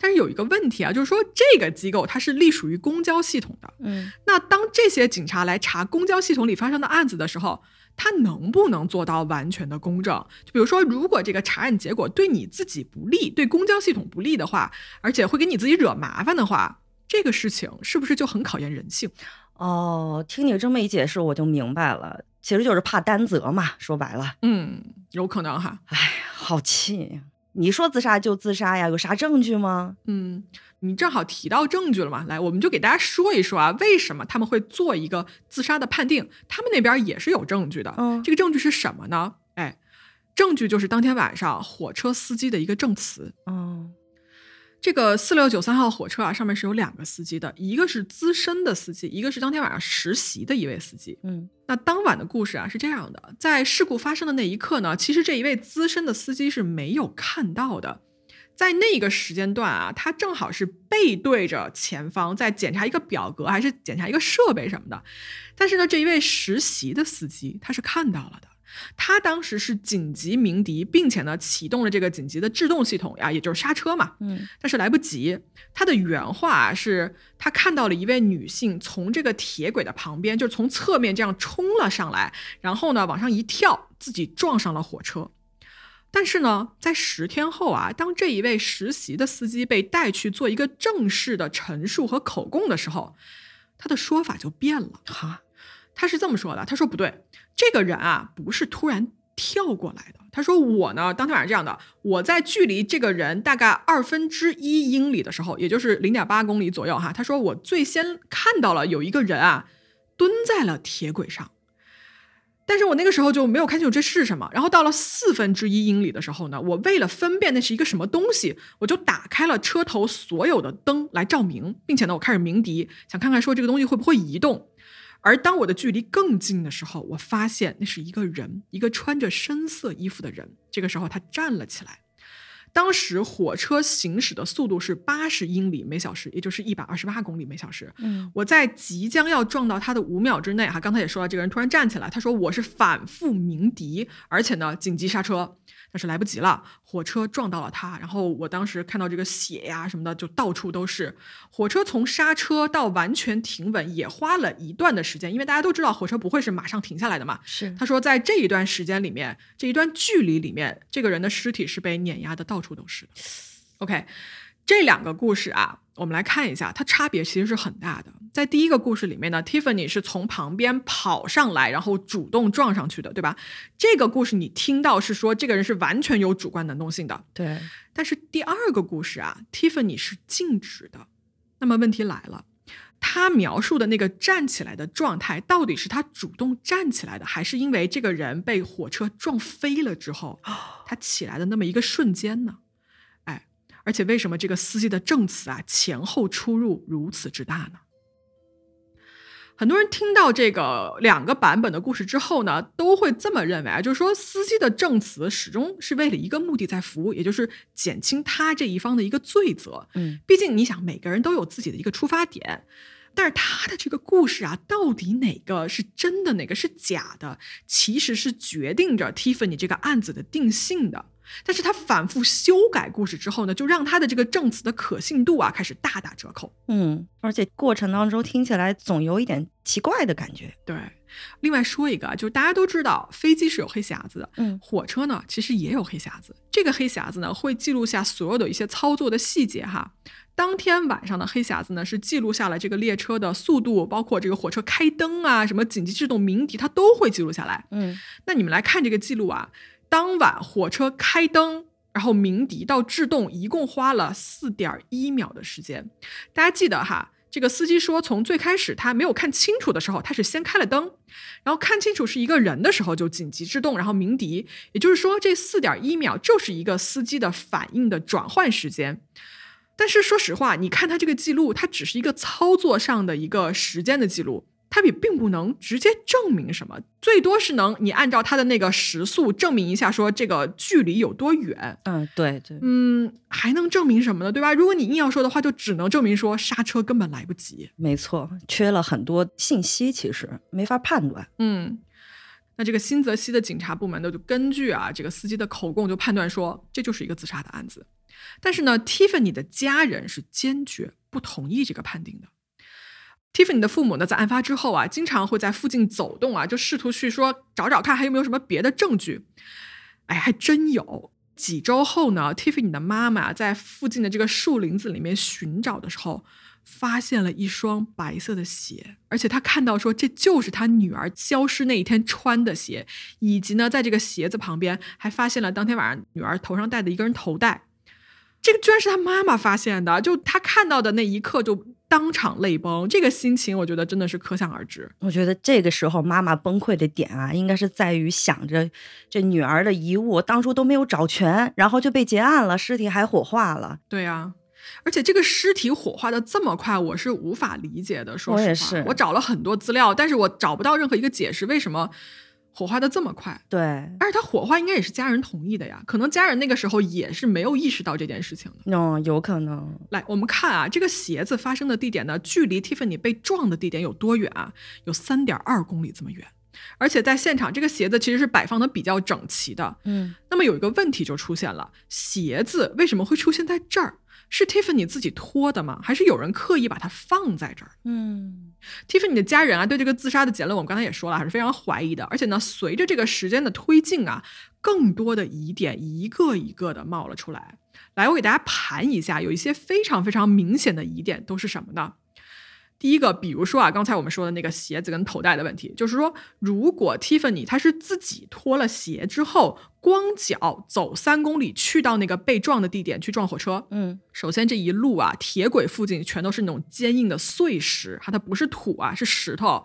[0.00, 7.62] 但是有一个问题啊，就是说这个机构它是隶属于公交系统的，嗯，那当这些警察来查公交系统里发生的案子的时候，
[7.96, 10.14] 他能不能做到完全的公正？
[10.46, 19.10] 就比如说，如果这个查案结果对你自己不利，对公交系统不利的话，而且会给你自己惹麻烦的话，这个事情是不是就很考验人性？
[19.54, 25.80] 哦，听你这么一解释，我就明白了，其实就是怕担责嘛，说白了，嗯，有可能哈。
[25.86, 25.98] 哎，
[26.32, 27.20] 好气。
[27.52, 28.88] 你说自杀就自杀呀？
[28.88, 29.96] 有啥证据吗？
[30.06, 30.44] 嗯，
[30.80, 36.28] 你正好提到证据了嘛，来，我们就给大家说一说啊，为什么他们会做一个自杀的判定？
[36.48, 37.94] 他们那边也是有证据的。
[37.96, 39.34] 嗯，这个证据是什么呢？
[39.54, 39.78] 哎，
[40.34, 43.32] 证据就是当天晚上火车司机的一个证词。
[43.46, 43.92] 嗯。
[44.80, 51.18] 这个四六九三号火车啊，上面是有两个司机的，一个是资深的司机，一个是当天晚上实习的一位司机。
[51.22, 58.00] 嗯，那当晚的故事啊是这样的，在事故发生的那一刻呢，其实这一位资深的司机是没有看到的，
[58.56, 65.02] 在那个时间段啊，他正好是背对着前方，在检查一个表格还是检查一个设备什么的，
[65.54, 68.48] 但是呢，这一位实习的司机他是看到了的。
[68.96, 74.14] 他当时是紧急鸣笛，并且呢启动了这个紧急的制动系统呀，也就是刹车嘛。
[74.20, 75.38] 嗯，但是来不及。
[75.74, 85.30] 他的原话是，他看到了一位女性从这个铁轨的旁边，就是从侧面这样冲了上来，然后呢往上一跳，自己撞上了火车。
[86.10, 93.14] 但是呢，在十天后啊，当这一位实习的司机被带去做一个正式的陈述和口供的时候，
[93.78, 95.00] 他的说法就变了。
[95.06, 95.42] 哈。
[95.92, 97.24] 他是这么说的：“他说不对，
[97.56, 100.20] 这个人啊不是突然跳过来的。
[100.32, 107.12] 他说我呢，当天晚上这样的，我在距离这个人大概二分之一英里的时候，也就是零点八公里左右哈。
[107.12, 109.66] 他说我最先看到了有一个人啊
[110.16, 111.50] 蹲在了铁轨上，
[112.64, 114.48] 但是我那个时候就没有看清楚这是什么。
[114.52, 124.68] 然后到了四分之一英里的时候呢，我为了分辨那是一个什么东西，我就打开了车头所有的灯来照明，并且呢，我开始鸣笛，想看看说这个东西会不会移动。”
[125.22, 130.56] 而当我的距离更近的时候，我发现那是一个人，一个穿着深色衣服的人。
[130.70, 132.00] 这个时候，他站了起来。
[132.72, 137.92] 当时火车行驶的速度是八十英里每小时，也就是一百二十八公里每小时。
[137.98, 145.56] 嗯，我在即将要撞到他的五秒之内，哈，刚才也说了，这个人突然站起来，他说我是反复鸣笛，而且呢紧急刹车。
[145.92, 147.98] 但是来不及了，火车撞到了他。
[147.98, 151.16] 然后我当时看到这个血呀什么的，就到处都是。
[151.50, 157.40] 火车从刹车到完全停稳也花了一段的时间，因为大家都知道火车不会是马上停下来的嘛。
[157.44, 163.08] 是，他说在这一段时间里面，这一段距离里面，这个人的尸体是被碾压的到处都是。
[163.78, 164.06] OK。
[164.66, 168.10] 这两个故事啊，我们来看一下，它差别其实是很大的。
[168.32, 173.36] 在第一个故事里面呢，Tiffany 是从旁边跑上来，然后主动撞上去的，对吧？
[173.76, 177.58] 这个故事你听到是说这个人是完全有主观能动性的，对。
[177.92, 181.06] 但是第二个故事啊，Tiffany 是静止的。
[181.58, 182.46] 那么问题来了，
[182.98, 190.40] 他描述的那个站起来的状态，到底是他主动站起来的，还是因为这个人被火车撞飞了之后，
[190.86, 192.59] 他起来的那么一个瞬间呢？
[193.80, 197.80] 哎，而且为什么这个司机的证词啊前后出入如此之大呢？
[199.56, 209.88] 很多人听到这个两个版本的故事之后呢，都会这么认为啊，就是说司机的证词始终是为了一个目的在服务，也就是减轻他这一方的一个罪责。
[209.94, 212.64] 嗯，毕竟你想，每个人都有自己的一个出发点，
[213.14, 221.04] 但是他的这个故事啊，到底哪个是真的，哪个是假的，其实是决定着 Tiffany 这个案子的定性的。
[221.44, 226.52] 但是他反复修改故事之后呢，就让他的这个证词的可信度啊开始大打折扣。
[226.68, 230.52] 嗯，而且过程当中听起来总有一点奇怪的感觉。
[230.64, 230.76] 对，
[231.40, 236.34] 另外说一个啊，就是大家都知道飞机是有黑匣子的，嗯，火车呢其实也有黑匣子。
[236.50, 239.92] 这个黑匣子呢会记录下所有的一些操作的细节哈。
[240.34, 247.66] 当天晚上的黑匣子呢是记录下了这个列车的速度，包括这个火车开灯啊，什么紧急制动鸣笛，它都会记录下来。
[247.70, 249.50] 嗯，那你们来看这个记录啊。
[249.90, 255.90] 当晚火车开灯，然后鸣笛到制动，一共花了四点一秒的时间。
[256.32, 260.92] 大家记得哈，这个司机说，从最开始他没有看清楚的时候，他是先开了灯，
[261.42, 264.46] 然后看清楚是一个人的时候就紧急制动，然后鸣笛。
[264.70, 269.02] 也就是说，这四点一秒就是一个司机的反应的转换时间。
[269.76, 274.46] 但是说实话，你看他这个记录，它只是一个操作上的一个时间的记录。
[274.70, 281.76] 它也并不能直接证明什么，最多是能你按照它的那个时速证明一下，说这个距离有多远。
[281.82, 284.30] 嗯，对对，嗯，还能证明什么呢？
[284.30, 284.54] 对吧？
[284.54, 287.70] 如果你硬要说的话，就只能证明说刹车根本来不及。
[287.74, 291.28] 没错，缺了很多信息，其实没法判断。
[291.38, 291.80] 嗯，
[292.56, 297.84] 那这个新泽西的警察部门呢，就根据啊这个司机的口供，就判断说这就是一个自杀的案子。
[298.40, 302.28] 但是呢，Tiffany 的家人是坚决不同意这个判定的。
[303.32, 309.26] Tiffany 的父母呢，在案发之后啊，经常会在附近走动啊，就试图去说找找看还有没有什么别的证据。
[310.06, 311.12] 哎，还真有。
[311.36, 316.22] 几周后呢，Tiffany 的妈妈在附近的这个树林子里面寻找的时候，
[316.64, 322.86] 发现了一双白色的鞋，而且她看到说这就是她女儿消失那一天穿的鞋，
[323.20, 327.62] 以及呢，在这个鞋子旁边还发现了当天晚上女儿头上戴的一根头带。
[328.42, 334.88] 这个居然是他妈妈发现的，就他看到的那一刻就当场泪崩，这个心情我觉得真的是可想而知。
[335.00, 338.70] 我觉得这个时候妈妈崩溃的点啊，应该是在于想着
[339.10, 343.80] 这女儿的遗物当初都没有找全，然后就被结案了，尸体还火化了。
[343.88, 344.34] 对呀，
[344.84, 348.16] 而且这个尸体火化的这么快，我是无法理解的。
[348.16, 351.90] 说实话，我找了很多资料，但是我找不到任何一个解释，为什么？
[352.52, 353.60] 火化的这么快，对，
[353.98, 359.78] 而且他火化应该也是家人同意的呀，可能家人那个时候也是没有意识到这件事情的，嗯，有可能。
[359.90, 364.52] 来，我们看啊，这个鞋子发生的地点呢，距离 Tiffany 被撞的地点有多远啊？
[364.84, 366.26] 有三点二公里这么远，
[366.76, 370.14] 而且在现场，这个鞋子其实是摆放的比较整齐的，嗯。
[370.28, 373.94] 那么有一个问题就出现了，鞋子为什么会出现在这儿？
[374.30, 375.78] 是 Tiffany 自己拖的吗？
[375.82, 377.72] 还是有人刻意把它放在这儿？
[377.84, 378.52] 嗯
[378.88, 382.04] ，Tiffany 的家人啊，对这个自杀的结论，我们刚才也说了，还是非常怀疑的。
[382.04, 384.24] 而且呢，随着这个时间的推进啊，
[384.60, 387.58] 更多的疑点一个一个的冒了出来。
[387.94, 391.94] 来，我给大家盘一下，有一些非常非常明显的疑点都是什么呢？
[392.80, 409.64] 第一个，比如说啊，刚才我们说的那个鞋子跟头带的问题，就是说，如果 Tiffany 她是自己脱了鞋之后，光脚走三公里去到那个被撞的地点去撞火车，嗯，首先这一路啊，铁轨附近全都是那种坚硬的碎石，它它不是土啊，是石头。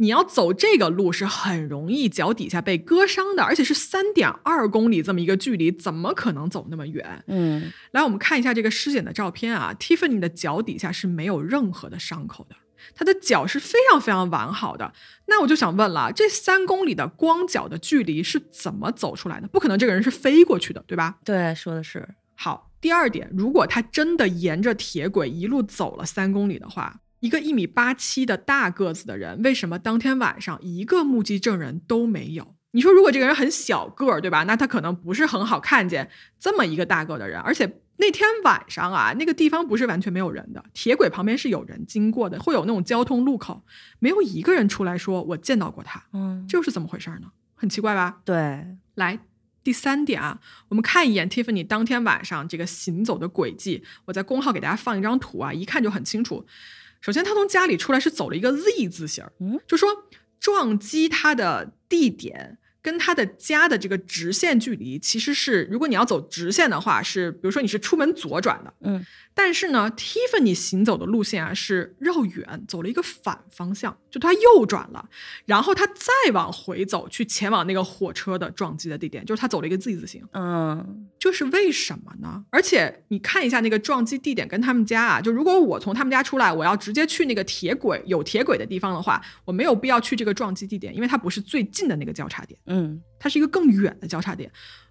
[0.00, 7.24] 你要走这个路是很容易脚底下被割伤的，而且是三点二公里这么一个距离，怎么可能走那么远？
[7.26, 12.54] 嗯，来，我们看一下这个尸检的照片啊，Tiffany 的脚底下是没有任何的伤口的，
[12.94, 14.92] 她的脚是非常非常完好的。
[15.26, 19.48] 那我就想问了，这三公里的光脚的距离是怎么走出来的？
[19.48, 21.18] 不可能这个人是飞过去的，对吧？
[21.24, 22.08] 对，说的是。
[22.36, 27.00] 好，第二点，如果他真的沿着铁轨一路走了三公里的话。
[27.20, 32.54] 一个一米八七的大个子的人，为什么当天晚上一个目击证人都没有？
[32.72, 34.44] 你说如果这个人很小个儿，对吧？
[34.44, 37.40] 那他可能不是很好看见这么一个大个的人。
[37.40, 43.64] 而且那天晚上啊，那个地方不是完全没有人的，铁轨旁边是有人经过的，会有那种交通路口，
[43.98, 46.04] 没有一个人出来说我见到过他。
[46.12, 47.32] 嗯，这又是怎么回事呢？
[47.54, 48.20] 很奇怪吧？
[48.24, 49.18] 对，来
[49.64, 50.38] 第三点啊，
[50.68, 53.82] 我们看一眼 Tiffany 当天晚上这个行走的轨迹。
[54.04, 56.46] 我在公号给大家放一张图啊，一看就很清楚。
[57.00, 59.88] 首先，他从家里出来是走了一个 Z 字形，嗯，就说
[60.40, 62.58] 撞击他的地点。
[62.88, 75.06] 跟他的家的这个直线距离，其实是如果你要走直线的话，是比如说你是出门左转的，嗯，但是呢，Tiffany 行走的路线啊是绕远，走了一个反方向，就他右转了，
[75.44, 82.42] 然后他再往回走，去前往那个火车的撞击的地点，就是他走了一个 Z 字形，嗯，这是为什么呢？
[82.48, 92.58] 而且你看一下那个撞击地点跟他们家啊，就如果我从他们家出来，我要直接去那个铁轨有铁轨的地方的话，我没有必要去这个撞击地点，因为它不是最近的那个交叉点。
[92.66, 92.77] 嗯，
[93.18, 94.50] 它是一个更远的交叉点。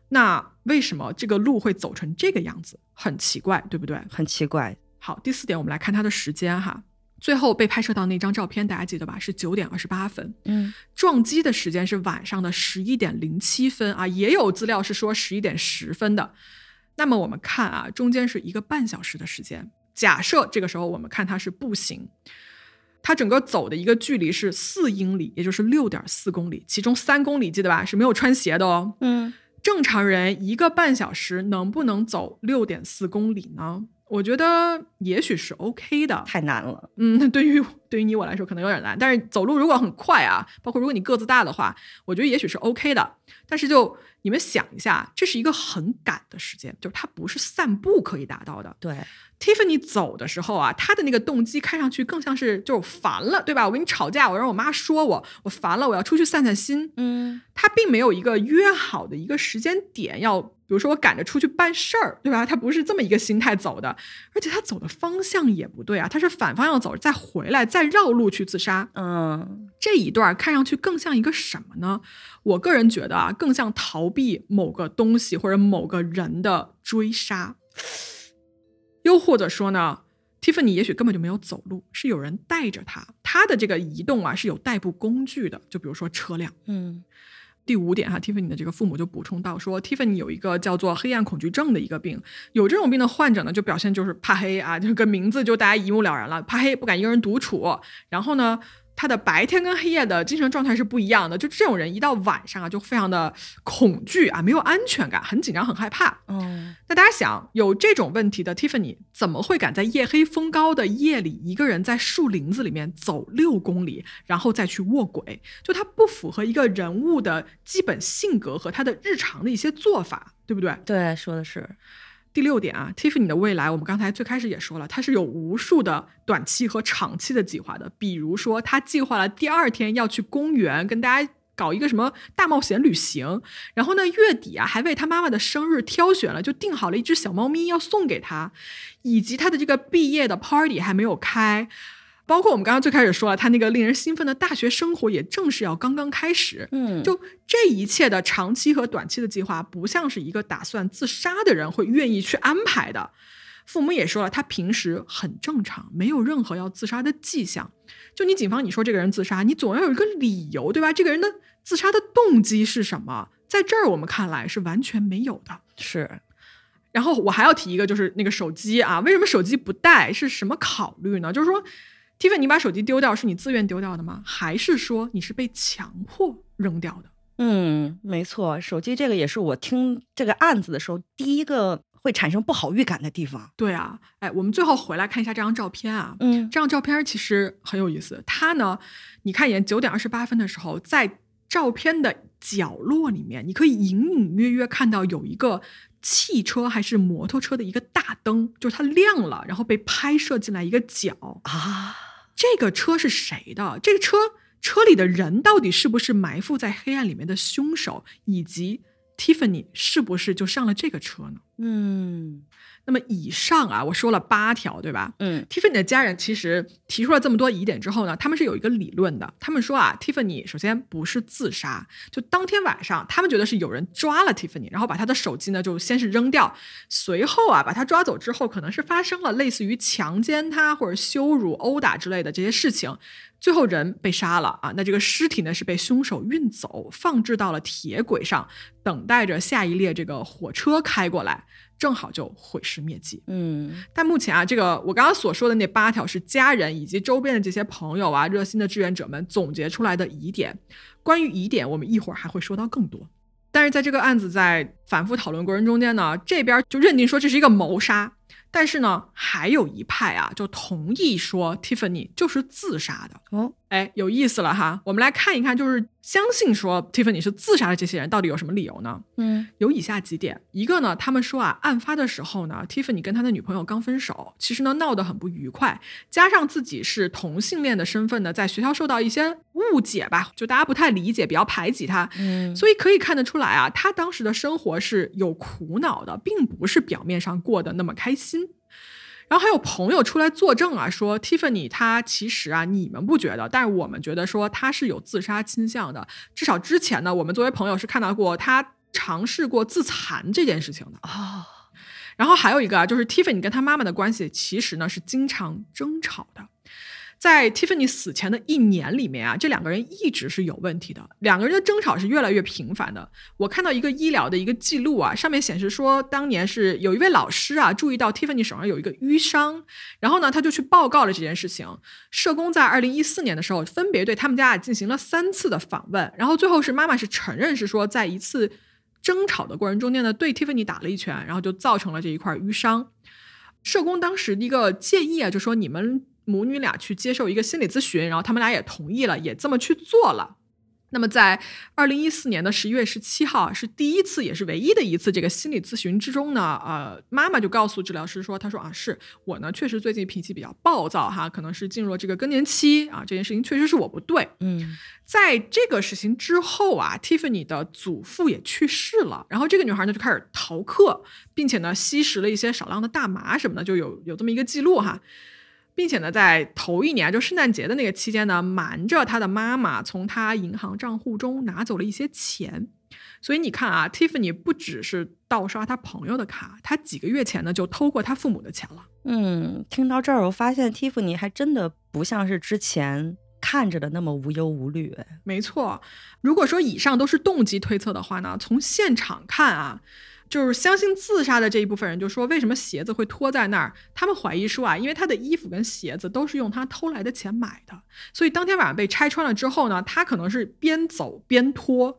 [0.09, 2.79] 那为什么这个路会走成这个样子？
[2.93, 4.01] 很奇怪，对不对？
[4.09, 4.75] 很奇怪。
[4.99, 6.83] 好，第四点，我们来看它的时间哈。
[7.19, 9.17] 最后被拍摄到那张照片，大家记得吧？
[9.17, 10.33] 是九点二十八分。
[10.45, 16.33] 嗯，撞击的时间是晚上的十一点零七分啊，也有资料是说十一点十分的。
[16.95, 19.69] 那么我们看啊，中间是一个半小时的时间。
[19.93, 22.07] 假设这个时候我们看它是步行。
[23.07, 28.95] 它整个走的一个距离是四英里，也就是六点四公里，其中三公里记得吧是没有穿鞋的哦。
[28.99, 29.33] 嗯，
[29.63, 33.85] 正常人一个半小时能不能走六点四公里呢？
[34.09, 36.89] 我觉得也许是 OK 的，太难了。
[36.97, 43.13] 嗯，对于对于你我来说可能有点难，但是走路如果很快啊，包括如果你个子大的话，我觉得也许是 OK 的。
[43.47, 48.75] 但是就你们想一下，这是一个很赶的时间，就是它不是散步可以达到的。
[48.81, 48.97] 对。
[49.39, 53.65] Tiffany 走的时候啊，他的那个动机看上去更像是就烦了，对吧？
[53.65, 56.91] 我跟你吵架，我让我妈说我，我烦了，我要出去散散心。
[56.97, 62.43] 嗯，他并没有一个约好的一个时间点，要比如说我赶着出去办事儿，对吧？
[62.45, 63.95] 他不是这么一个心态走的，
[64.33, 68.89] 而且他走的方向也不对啊，他是反方向走，再回来，再绕路去自杀。
[68.95, 72.01] 嗯，这一段看上去更像一个什么呢？
[72.41, 77.55] 我个人觉得啊，更像逃避某个东西或者某个人的追杀。
[79.07, 80.01] 又或者说呢
[80.41, 83.07] ，Tiffany 也许根本就没有走路，是有人带着他。
[83.23, 86.51] 他的这个移动啊是有代步工具的，就比如说车辆。
[86.65, 87.03] 嗯，
[87.65, 97.79] 第五点哈，Tiffany 的这个父母就补充到说，Tiffany 有一个叫做黑暗恐惧症的一个病，有这种病的患者呢，就表现就是怕黑啊，这个名字就大家一目了然了，怕黑，不敢一个人独处，
[98.09, 98.59] 然后呢。
[98.97, 103.31] 他的白天跟黑夜的精神状态是不一样的，就这种人一到晚上啊，就非常的
[103.63, 106.17] 恐惧啊，没有安全感，很紧张，很害怕。
[106.27, 115.39] 嗯，那大家想，有这种问题的 Tiffany 怎么会敢在夜黑风高的夜里一个人在树林子里面走六公里，然后再去卧轨？
[115.61, 120.75] 就他不符合一个人物的基本性格和他的日常的一些做法，对不对？
[120.83, 121.69] 对，说的是。
[122.37, 127.91] 第六点啊，Tiffany 的未来，我们刚才最开始也说了，他是有无数的短期和长期的计划的。
[127.97, 133.41] 比如说，他计划了第二天要去公园跟大家搞一个什么大冒险旅行，
[133.73, 138.51] 然后呢，月底啊还为他妈妈的生日挑选了，就定好了一只小猫咪要送给他，
[139.01, 141.67] 以及他的这个毕业的 party 还没有开。
[142.27, 146.67] 包括我们刚刚最开始说了，他那个令人兴奋的大学生活也正是要刚刚开始。
[146.73, 153.11] 嗯，就这一切的长期和短期的计划，不像是一个打算自杀的人会愿意去安排的。
[153.65, 157.71] 父母也说了，他平时很正常，没有任何要自杀的迹象。
[158.13, 160.91] 就你警方，你说这个人自杀，你总要有一个理由，对吧？
[160.91, 161.27] 这个人的
[161.63, 163.29] 自杀的动机是什么？
[163.47, 165.61] 在这儿我们看来是完全没有的。
[165.77, 166.19] 是。
[166.91, 170.11] 然后我还要提一个，就是那个手机啊，为什么手机不带？
[170.11, 171.31] 是什么考虑呢？
[171.31, 171.63] 就是说。
[172.19, 174.23] Tiffany，你把手机丢掉是你自愿丢掉的吗？
[174.25, 177.09] 还是说你是被强迫扔掉的？
[177.37, 183.51] 嗯，没错，手机这个也是我听这个案子的时候第一个会产生不好预感的地方。
[183.55, 186.15] 对啊，哎，我们最后回来看一下这张照片啊。
[186.19, 188.23] 嗯，这张照片其实很有意思。
[188.25, 188.79] 它呢，
[189.21, 195.61] 你看一眼九点二十八分的时候，在照片的角落里面，你可以隐隐约约看到有一个
[196.01, 201.95] 汽车还是摩托车的一个大灯，就是它亮了，然后被拍摄进来一个角啊。
[202.37, 203.79] 这个车是谁的？
[203.83, 204.15] 这个车
[204.61, 208.05] 车里的人到底是不是埋伏在黑暗里面的凶手？
[208.25, 208.81] 以及
[209.17, 211.41] Tiffany 是不是就上了这个车呢？
[211.57, 212.43] 嗯。
[212.87, 215.13] 那么以上啊，我说了八条，对吧？
[215.19, 219.33] 嗯，Tiffany 的家人其实提出了这么多疑点之后呢，他们是有一个理论的。
[219.41, 226.55] 他们说啊，Tiffany 首先不是自杀，就当天晚上，他们觉得是有人抓了 Tiffany，然后把他的手机呢就先是扔掉，
[226.87, 232.97] 随后啊把他抓走之后，可能是发生了类似于强奸他或者羞辱、殴打之类的这些事情，
[233.41, 234.71] 最后人被杀了啊。
[234.77, 238.47] 那这个尸体呢是被凶手运走，放置到了铁轨上，
[238.81, 241.43] 等待着下一列这个火车开过来。
[241.77, 243.21] 正好就毁尸灭迹。
[243.27, 250.57] 嗯，但目前啊，这个我刚刚所说的那八条是家人以及周边的这些朋友啊、热心的志愿者们总结出来的疑点。
[251.03, 253.07] 关于疑点，我们一会儿还会说到更多。
[253.49, 258.11] 但是在这个案子在反复讨论过程中间呢，这边就认定说这是一个谋杀，
[258.51, 263.19] 但是呢，还有一派啊就同意说 Tiffany 就是自杀的。
[263.37, 264.81] 哦，哎，有意思了哈！
[264.85, 269.01] 我们来看一看，就是相信说 Tiffany 是自杀的这些人到底有什么理由呢？
[269.17, 270.39] 嗯，有以下几点。
[270.51, 282.09] 一个呢，他们说啊，案发的时候呢，Tiffany 跟他的女朋友刚分手，其实呢闹得很不愉快，加上自己是同性恋的身份呢，在学校受到一些误解吧，就大家不太理解，比较排挤他。
[282.17, 288.47] 嗯，所以可以看得出来啊，他当时的生活是有苦恼的，并不是表面上过得那么开心。
[289.29, 296.07] 然后还有朋友出来作证啊，说 Tiffany 她其实啊，你们不觉得，但是我们觉得说她是有自杀倾向的。
[296.33, 301.45] 至少之前呢，我们作为朋友是看到过她尝试过自残这件事情的哦。
[302.15, 306.47] 然后还有一个啊，就是 Tiffany 跟他妈妈的关系其实呢是经常争吵的。
[307.19, 313.11] 在 Tiffany 死前的一年里面啊，这两个人一直是有问题的，两个人的争吵是越来越频繁的。
[313.37, 319.63] 我看到一个医疗的一个记录啊，上面显示说，当年是有一位老师啊，注意到 Tiffany 手上有一个淤伤，
[319.99, 321.67] 然后呢，他就去报告了这件事情。
[322.11, 328.51] 社工在二零一四年的时候，分别对他们家进行了三次的访问，然后最后是妈妈是承认是说，在一次
[329.01, 332.91] 争吵的过程中间呢，对 Tiffany 打了一拳，然后就造成了这一块淤伤。
[333.63, 336.05] 社工当时的一个建议啊，就说你们。
[336.27, 340.35] 母女俩去接受一个心理咨询，然后他们俩也同意了，也这么去做了。
[340.89, 341.37] 那么在
[341.75, 354.29] 二零一四年的十一月十七号，是第一次也是唯一的一次这个心理咨询之中呢，呃，妈妈就告诉治疗师说，她说啊，是我呢，确实最近脾气比较暴躁哈，可能是进入了这个更年期啊，这件事情确实是我不对。
[354.39, 361.03] 嗯，在这个事情之后啊，Tiffany 的祖父也去世了，然后这个女孩呢就开始逃课，
[361.33, 365.01] 并且呢吸食了一些少量的大麻什么的，就有有这么一个记录哈。
[365.77, 372.67] 并且呢，在头一年就圣诞节的那个期间呢，瞒着他的妈妈从他银行账户中拿走了一些钱。
[373.21, 378.87] 所以你看啊，Tiffany 不只是盗刷他朋友的卡，他几个月前呢就偷过他父母的钱了。
[379.03, 384.97] 嗯，听到这儿，我发现 Tiffany 还真的不像是之前看着的那么无忧无虑。
[385.23, 385.79] 没错，
[386.21, 389.79] 如果说以上都是动机推测的话呢，从现场看啊。
[390.29, 393.73] 就是相信自杀的这一部分人就说，为什么鞋子会拖在那儿？
[393.93, 397.79] 他们怀疑说啊，因为他的衣服跟鞋子都是用他偷来的钱买的，
[398.13, 401.97] 所以当天晚上被拆穿了之后呢，他可能是边走边拖。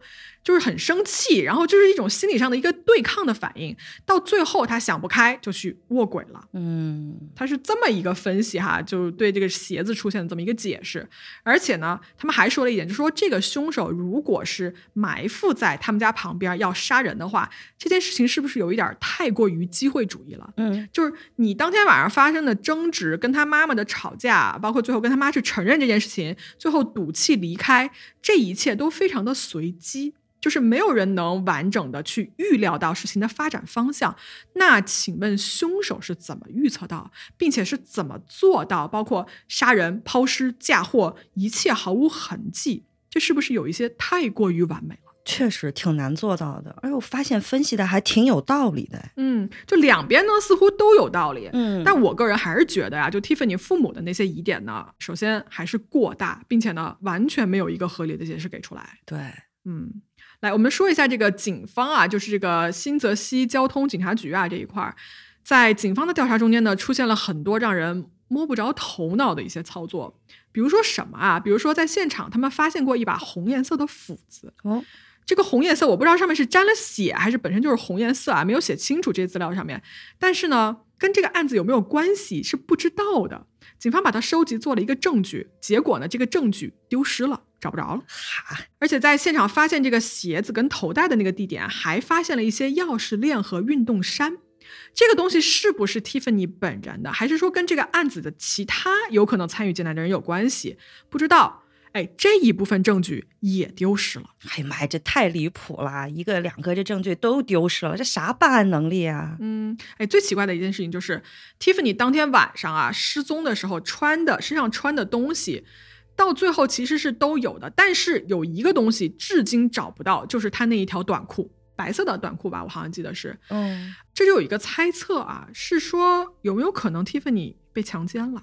[0.49, 3.77] 就是很生气，然后就是一种心理上的一个对抗的反应，
[4.07, 6.43] 到最后他想不开就去卧轨了。
[6.55, 11.07] 嗯，他是这么一个分析哈，就对这个鞋子出现的这么一个解释。
[11.43, 20.51] 而且呢，他们还说了一点，就说这个凶手如果是埋伏在他们家旁边要杀人的话，这件事情是不是有一点太过于机会主义了？
[20.57, 27.91] 嗯，就是你当天晚上发生的争执，跟他妈妈的吵架，包括最后跟他妈去承认这件事情，最后赌气离开，
[28.23, 30.15] 这一切都非常的随机。
[30.41, 34.17] 就是没有人能完整的去预料到事情的发展方向。
[34.55, 42.85] 那请问凶手是怎么预测到，并且是怎么做到，包括杀人、抛尸、嫁祸，一切毫无痕迹？
[43.11, 45.01] 这是不是有一些太过于完美了？
[45.25, 46.75] 确实挺难做到的。
[46.81, 49.11] 而我发现分析的还挺有道理的。
[49.17, 51.51] 嗯，就两边呢似乎都有道理。
[51.53, 58.99] 嗯，但我个人还是觉得呀，就 Tiffany 父母的那些疑点呢，首先还是过大，并且呢完全没有一个合理的解释给出来。
[59.05, 59.19] 对，
[59.65, 60.01] 嗯。
[60.41, 64.95] 来，我们说一下这个警方啊，就是这个新泽西交通警察局啊这一块儿，
[65.43, 70.21] 在警方的调查中间呢，出现了很多让人摸不着头脑的一些操作。
[70.53, 71.41] 比如说什么啊？
[71.41, 74.55] 比如说在现场，他们发现过一把红颜色的斧子。
[74.63, 74.85] 哦，
[75.27, 79.83] 这个红颜色我不知道上面是沾了血还是本身就是红颜色啊，没有写清楚这些资料上面。
[80.21, 83.47] 但是呢，跟这个案子有没有关系是不知道的。
[83.77, 87.43] 警方把它收集做了一个证据，结果呢，这个证据丢失了。
[87.61, 88.59] 找不着了，哈！
[88.79, 94.39] 而且在现场发现这个鞋子跟头带的那个地点，还发现了一些钥匙链和运动衫。
[94.95, 100.79] 这个东西是不是 Tiffany 本人的，还是说跟这个案子的其他有可能参与进来的人有关系？
[101.09, 101.65] 不知道。
[101.93, 104.27] 哎，这一部分证据也丢失了。
[104.51, 106.09] 哎呀妈呀，这太离谱了！
[106.11, 109.39] 一个两个这证据都丢失了，这啥办案能力啊？
[109.41, 111.23] 嗯，哎，最奇怪的一件事情就是
[111.59, 115.65] Tiffany 当天晚上啊失踪的时候穿的身上穿的东西。
[116.19, 123.39] 到最后其实是都有的，但是有一个东西至今找不到，就是他那一条短裤，白色的短裤吧，我好像记得是。
[123.51, 128.43] 嗯，这就有一个猜测啊，是说有没有可能 Tiffany 被强奸了？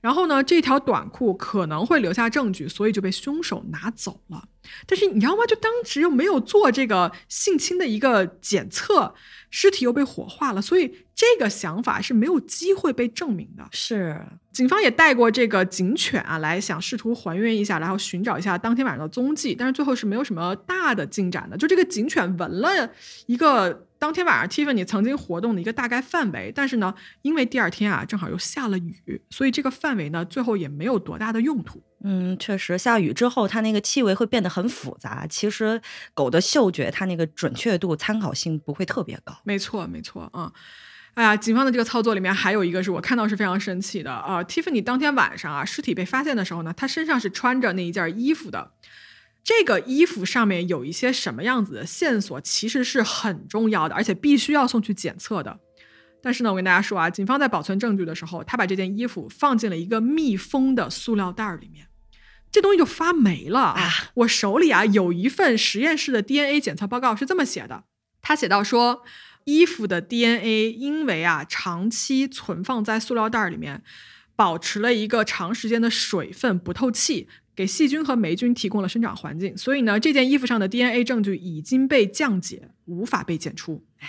[0.00, 4.48] 然后呢，这条短裤可能会留下证据，所以就被凶手拿走了。
[4.86, 5.44] 但是你知道吗？
[5.46, 9.14] 就当时又没有做这个性侵的一个检测，
[9.50, 13.64] 尸体又被火化了，所以这个想法是没有机会被证明的。
[13.72, 14.18] 是，
[14.52, 21.56] 警方也带过这个警犬啊，来想试图还原一下，然后寻找一下当天晚上的踪迹，但是最后是没有什么大的进展的。
[21.56, 22.90] 就这个警犬闻了
[23.26, 31.82] 一个当天晚上 Tiffany 曾经活动的一个大概范围，但是呢，因为第二天啊正好又下了雨，所以这个范围呢最后也没有多大的用途。
[32.02, 35.26] 嗯，确实，下雨之后它那个气味会变得很复杂。
[35.28, 35.82] 其实
[36.14, 39.38] 狗的嗅觉它那个准确度、参考性不会特别高。
[39.44, 40.50] 没错，没错啊。
[41.12, 44.42] 哎呀，警方的这个操作里面还有一个是我看到是非常生气的啊。
[44.44, 48.72] Tiffany 当天晚上啊尸体被发现的时候呢，她身上是穿着那一件衣服的。
[49.42, 55.58] 这个衣服上面有一些什么样子的线索，其实是很重要的，而且必须要送去检测的。
[56.22, 61.86] 但是呢，我跟大家说啊，警方在保存证据的时候，他把这件衣服放进了一个密封的塑料袋里面，
[62.52, 64.10] 这东西就发霉了啊！
[64.14, 67.84] 我手里啊有一份实验室的 DNA 检测报告，是这么写的，
[68.20, 69.02] 他写到说，
[69.44, 73.82] 衣服的 DNA 因为啊长期存放在塑料袋里面，
[74.36, 77.28] 保持了一个长时间的水分不透气。
[77.60, 83.84] 给细菌和霉菌提供了生长环境，所以呢，这件衣服上的 DNA 证据已经被降解，无法被检出。
[83.98, 84.08] 唉，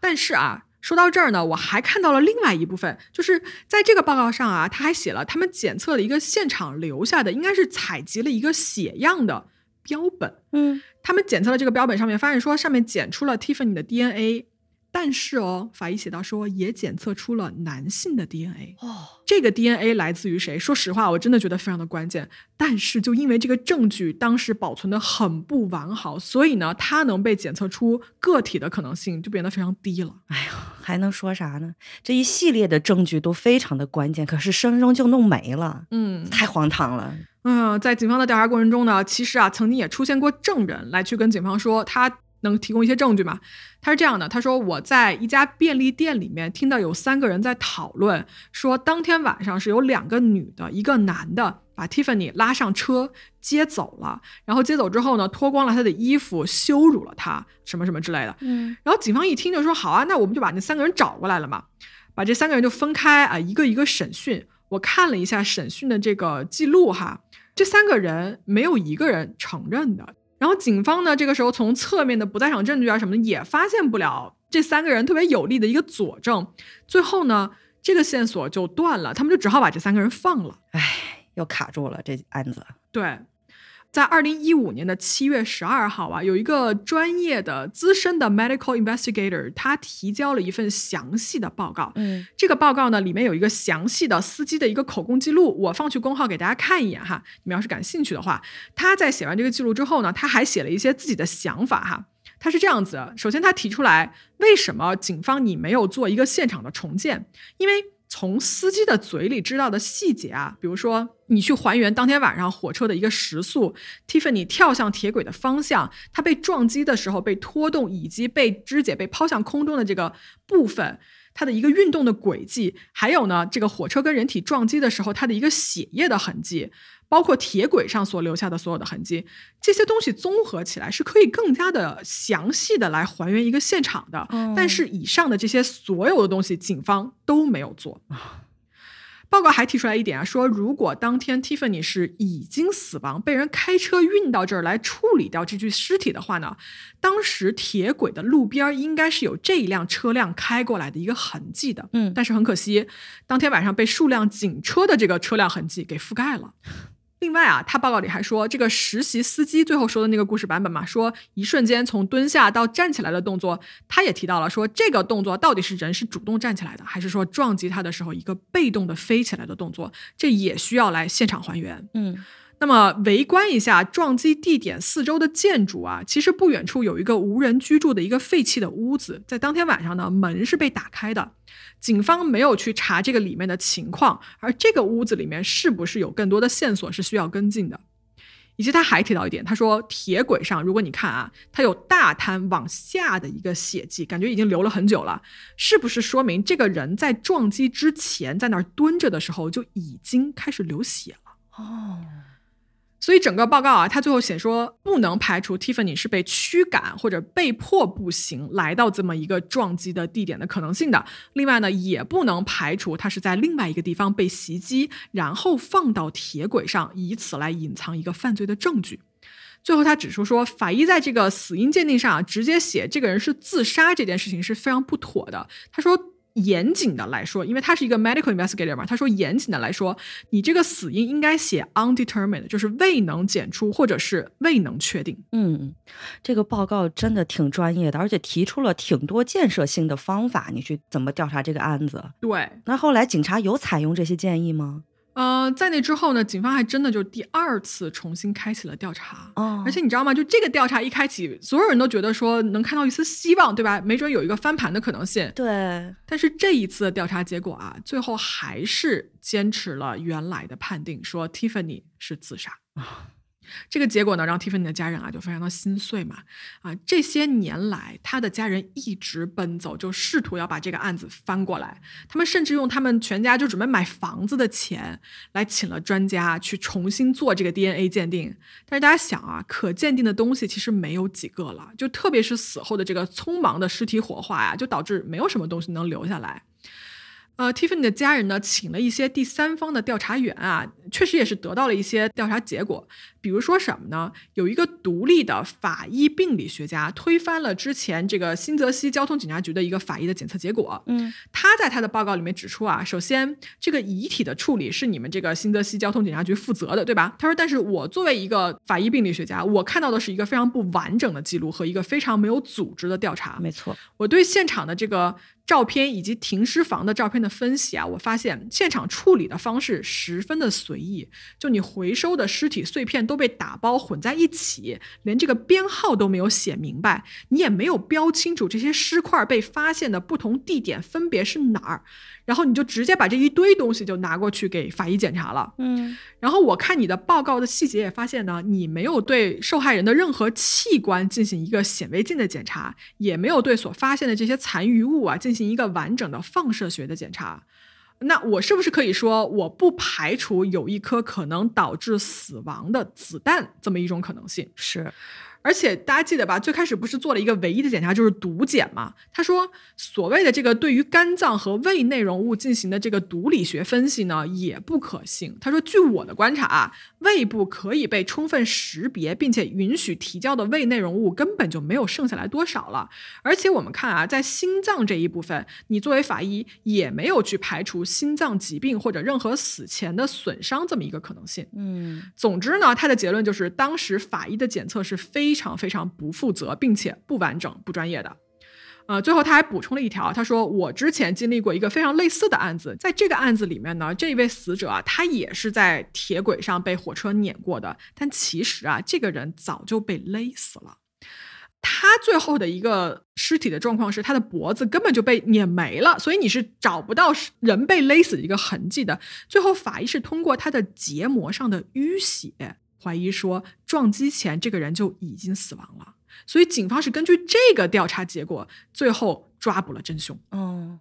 [0.00, 9.46] 但是啊，说到这儿呢，我还看到了另外一部分，就是在这个报告上啊，他还写了他们检测了一个现场留下的，应该是采集了一个血样的
[9.84, 10.34] 标本。
[10.50, 14.46] 嗯，他们检测了这个标本上面，发现说上面检出了 Tiffany 的 DNA。
[14.90, 20.58] 但是哦，法医写到说也检测出了男性的 DNA 哦，这个 DNA 来自于谁？
[20.58, 22.28] 说实话，我真的觉得非常的关键。
[22.56, 30.12] 但是就因为这个证据当时保存的很不完好，所以呢，它能被检测出个体的可能性就变得非常低了。
[30.28, 31.74] 哎呀，还能说啥呢？
[32.02, 37.14] 这一系列的证据都非常的关键，可是生生就弄没了，嗯，太荒唐了。
[37.42, 42.18] 嗯，在警方的调查过程中呢，其实啊，曾经也出现过证人来去跟警方说他。
[42.40, 43.40] 能提供一些证据吗？
[43.80, 58.36] 他是这样的，他说我在一家便利店里面听到有三个人在讨论，说当天晚上是有两个女的，一个男的把 Tiffany 拉上车接走了，然后接走之后呢，脱光了他的衣服，羞辱了他，什么什么之类的。
[58.40, 61.64] 嗯，然后警方一听就说好啊，那我们就把那三个人找过来了嘛，
[62.14, 64.46] 把这三个人就分开啊，一个一个审讯。
[64.70, 67.22] 我看了一下审讯的这个记录哈，
[67.54, 70.14] 这三个人没有一个人承认的。
[70.38, 76.46] 然后警方呢，这个时候从侧面的不在场证据啊什么的也发现不了这三个人特别有力的一个佐证，
[76.86, 77.50] 最后呢，
[77.82, 80.58] 这个线索就断了，他们就只好把这三个人放了。
[80.72, 82.64] 唉，又卡住了这案子。
[82.90, 83.18] 对。
[83.90, 91.90] 在二零一五年的七月十二号啊，有一个专业的资深的 medical investigator，他提交了一份详细的报告。
[91.96, 97.22] 嗯，这个报告呢，里面有一个详细的司机的一个口供记录，我放去公号给大家看一眼哈。
[97.44, 98.42] 你们要是感兴趣的话，
[98.74, 102.04] 他在写完这个记录之后呢，他还写了一些自己的想法哈。
[102.38, 107.26] 他是这样子的：首先，他提出来为什么警方你没有做一个现场的重建？
[107.56, 107.72] 因为
[108.08, 113.74] 从司机的嘴里知道的细节啊，比如说你去还原当天晚上火车的一个时速
[114.06, 120.14] ，Tiffany 跳向铁轨的方向，它被撞击的时候被拖动，以及被肢解被抛向空中的这个
[120.46, 120.98] 部分，
[121.34, 126.72] 它的一个运动的轨迹，还有呢，这个火车跟人体撞击的时候它的一个血液的痕迹。
[127.08, 129.26] 包括铁轨上所留下的所有的痕迹，
[129.60, 134.28] 这些东西综合起来是可以更加的详细的来还原一个现场的。
[134.54, 138.02] 但是以上的这些所有的东西，警方都没有做。
[139.30, 146.56] 报告还提出来一点啊，说如果当天 Tiffany 是已经死亡，被人开车运到这儿来处理掉这具尸体的话呢，
[146.98, 151.90] 当时铁轨的路边应该是有这一辆车辆开过来的一个痕迹的。
[151.92, 152.86] 嗯，但是很可惜，
[153.26, 156.54] 当天晚上被数辆警车的这个车辆痕迹给覆盖了。
[157.20, 171.88] 另外啊，他报告里还说，这个实习司机最后说的那个故事版本嘛，说一瞬间从蹲下到站起来的动作，他也提到了说，这个动作到底是人是主动站起来的，还是说撞击他的时候一个被动的飞起来的动作，这也需要来现场还原。
[171.94, 172.24] 嗯。
[172.60, 181.30] 那么围观一下撞击地点四周的建筑啊，其实不远处有一个无人居住的一个废弃的屋子，在当天晚上呢，门是被打开的，
[181.80, 187.80] 警方没有去查这个里面的情况，而这个屋子里面是不是有更多的线索是需要跟进的？
[188.56, 195.22] 以及他还提到一点，他说铁轨上，如果你看啊，它有大滩往下的一个血迹，感觉已经流了很久了，
[195.56, 201.62] 是不是说明这个人在撞击之前在那儿蹲着的时候就已经开始流血了？
[201.62, 202.04] 哦。
[203.00, 211.04] 所以整个报告啊，他最后写说不能排除 Tiffany 是被驱赶或者被迫步行来到这么一个撞击的地点的可能性的。
[211.34, 219.00] 另外呢，也不能排除他是在另外一个地方被袭击，然后放到铁轨上，以此来隐藏一个犯罪的证据。
[219.62, 225.48] 最后他指出说，法医在这个死因鉴定上直接写这个人是自杀这件事情是非常不妥的。
[225.70, 226.14] 他说。
[226.44, 229.96] 严谨的来说，因为他是一个 medical investigator 嘛，他说严谨的来说，
[230.30, 235.16] 你这个死因应该写 undetermined，就是未能检出或者是未能确定。
[235.32, 235.74] 嗯，
[236.22, 242.02] 这个报告真的挺专业的，而且提出了挺多建设性的方法，你去怎么调查这个案子？
[242.20, 244.84] 对，那后来警察有采用这些建议吗？
[245.18, 249.32] 呃，在那之后呢，警方还真的就第二次重新开启了调查。
[249.34, 250.14] 哦，而且你知道吗？
[250.14, 253.80] 就这个调查一开启，所有人都觉得说能看到一丝希望，对吧？
[253.80, 255.28] 没准有一个翻盘的可能性。
[255.34, 255.92] 对。
[256.06, 262.52] 但是这一次的调查结果啊，最后还是坚持了原来的判定，说 Tiffany 是自杀。
[263.68, 266.18] 这个结果呢，让 Tiffany 的家人啊就非常的心碎嘛。
[266.62, 271.80] 啊，这些年来，他的家人一直奔走，就试图要把这个案子翻过来。
[272.08, 275.00] 他们甚至用他们全家就准备买房子的钱
[275.32, 278.34] 来请了专家去重新做这个 DNA 鉴定。
[278.66, 286.42] 但是大家想啊，可鉴定的东西其实没有几个了，就特别是死后的这个匆忙的尸体火化呀，就导致没有什么东西能留下来。
[287.38, 292.86] 呃，Tiffany 的家人呢，请了一些第三方的调查员啊，确实也是得到了一些调查结果。
[293.20, 294.10] 比如说什么呢？
[294.34, 300.82] 有一个独立的法医病理学家推翻了之前这个新泽西交通警察局的一个法医的检测结果。
[300.86, 307.14] 嗯，他在他的报告里面指出啊，首先这个遗体的处理是你们这个新泽西交通警察局负责的，对吧？
[307.20, 313.38] 他说，但是我作为一个法医病理学家，我看到的是一个非常不完整的记录和一个非常没有组织的调查。
[313.40, 315.14] 没错，我对现场的这个。
[315.48, 331.82] 照片以及停尸房的照片的分析啊，我发现现场处理的方式十分的随意，就你回收的尸体碎片都被打包混在一起，连这个编号都没有写明白，你也没有标清楚这些尸块被发现的不同地点分别是哪儿。
[332.28, 347.44] 然后你就直接把这一堆东西就拿过去给法医检查了，嗯，然后我看你的报告的细节也发现呢，你没有对受害人的任何器官进行一个显微镜的检查，也没有对所发现的这些残余物啊进行一个完整的放射学的检查，
[348.00, 354.50] 那我是不是可以说，我不排除有一颗可能导致死亡的子弹这么一种可能性？
[354.54, 354.92] 是。
[355.40, 356.38] 而且大家记得吧？
[356.38, 358.94] 最开始不是做了一个唯一的检查，就是毒检嘛？
[359.12, 365.36] 他说，所谓的这个对于肝脏和胃内容物进行的这个毒理学分析呢，也不可信。
[365.40, 372.90] 他说，据我的观察啊，胃部可以被充分识别并且允许提交的胃内容物根本就没有剩下来多少了。
[373.22, 381.46] 而且我们看啊，在心脏这一部分，你作为法医也没有去排除心脏疾病或者任何死前的损伤这么一个可能性。
[381.56, 385.37] 嗯，总之呢，他的结论就是，当时法医的检测是非。
[385.38, 388.16] 非常非常不负责，并且不完整、不专业的。
[388.88, 400.78] 呃，最后他还补充了一条，他说：“我之前经历过一个非常类似的案子，在这个案子里面呢，这一位死者啊，他也是在铁轨上被火车碾过的，但其实啊，这个人早就被勒死了。
[401.62, 408.98] 他最后的一个尸体的状况是，他的脖子根本就被碾没了，所以你是找不到人被勒死的一个痕迹的。
[409.28, 415.94] 最后法医是通过他的结膜上的淤血。”怀疑说撞击前这个人就已经死亡了，
[416.26, 420.18] 所以警方是根据这个调查结果，最后抓捕了真凶。
[420.30, 420.78] 哦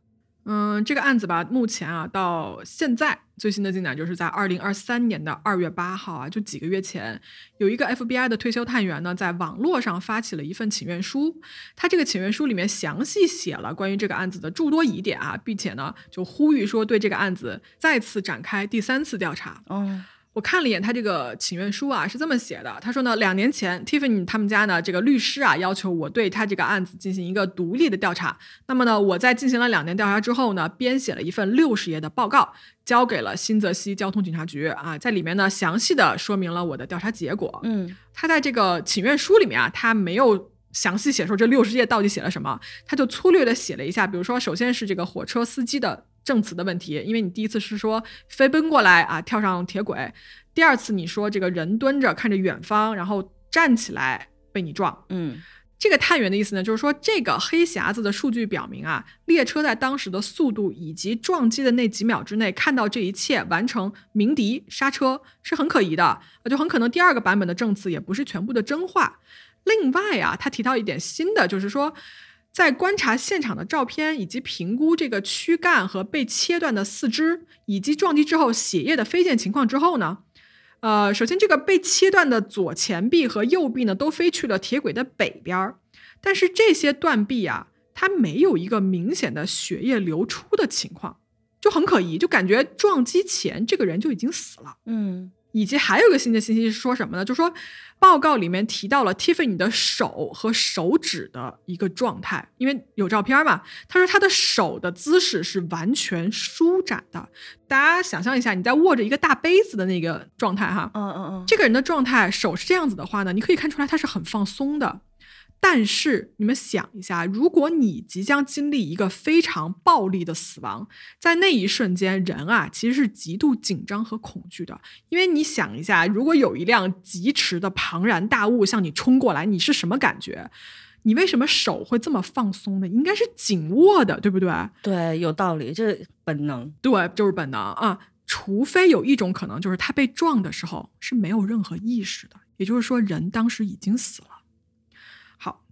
[0.49, 7.21] 嗯，这个案子吧，目前啊到现在最新的进展就是在二零二三年的二月八号啊，就几个月前，
[7.57, 11.41] 有一个 FBI 的退休探员呢，在网络上发起了一份请愿书。
[11.75, 19.61] 他这个请愿书里面详细写了关于这个案子的诸多疑点啊，并且呢就呼吁说对这个案子再次展开第三次调查。
[19.69, 20.05] 嗯。
[20.37, 22.77] 我看了一眼他这个请愿书啊，是这么写的。
[22.79, 28.37] 他说呢，两年前 Tiffany 他们家呢这个律师啊，要求我对他这个案子进行一个独立的调查。
[28.67, 32.53] 那么呢，我在进行了两年调查之后呢，编写了一份六十页的报告，
[32.85, 37.59] 交给了新泽西交通警察局啊，在里面呢详细的说明了我的调查结果。
[37.63, 46.05] 嗯，他在这个请愿书里面啊，他没有详细写说这六十页到底写了什么，他就粗略的写了一下，比如说，首先是这个火车司机的。
[46.27, 49.95] 证词的问题，因为你第一次是说飞奔过来啊，跳上铁轨；
[50.53, 55.05] 第二次你说这个人蹲着看着远方，然后站起来被你撞。
[55.07, 55.41] 嗯，
[55.79, 66.19] 这个探员的意思呢，就是说这个黑匣子的数据表明啊，列车在当时的速度以及撞击的那几秒之内看到这一切，完成鸣笛刹车是很可疑的，
[66.49, 69.21] 就很可能第二个版本的证词也不是全部的真话。
[69.63, 71.93] 另外啊，他提到一点新的，就是说。
[72.57, 80.23] 在观察现场的照片，以及评估这个躯干和被切断的四肢，以及撞击之后血液的飞溅情况之后呢，
[80.79, 85.77] 呃，首先这个被切断的左前臂和右臂呢，都飞去了铁轨的北边儿，
[86.19, 91.19] 但是这些断臂啊，它没有一个明显的血液流出的情况，
[91.61, 94.77] 就很可疑，就感觉撞击前这个人就已经死了。
[94.87, 95.31] 嗯。
[95.51, 97.25] 以及还有一个新的信息是说什么呢？
[97.25, 97.53] 就说
[97.99, 103.63] 报告里面提到了 Tiffany 的手和手指的一个状态，因为有照片嘛。
[103.87, 107.27] 他说他的手的姿势是完全舒展的。
[107.67, 115.01] 大家想象一下，你在握着一个大杯子的那个状态，哈，嗯嗯嗯，这个人的状态手是这样子的话呢，你可以看出来他是很放松的。
[115.59, 120.87] 但是你们想一下，如果你即将经历一个非常暴力的死亡，
[121.19, 124.79] 在那一瞬间，人啊其实是极度紧张和恐惧的。
[125.09, 130.49] 因为你想一下，如果有一辆疾驰的庞然大物向你冲过来，你是什么感觉？
[131.03, 132.87] 你为什么手会这么放松呢？
[132.87, 134.51] 应该是紧握的，对不对？
[134.81, 136.71] 对，有道理，这本能。
[136.81, 137.97] 对，就是本能啊。
[138.25, 144.27] 除非有一种可能，就是他被撞的时候是没有任何意识的，也就是说，人当时已经死了。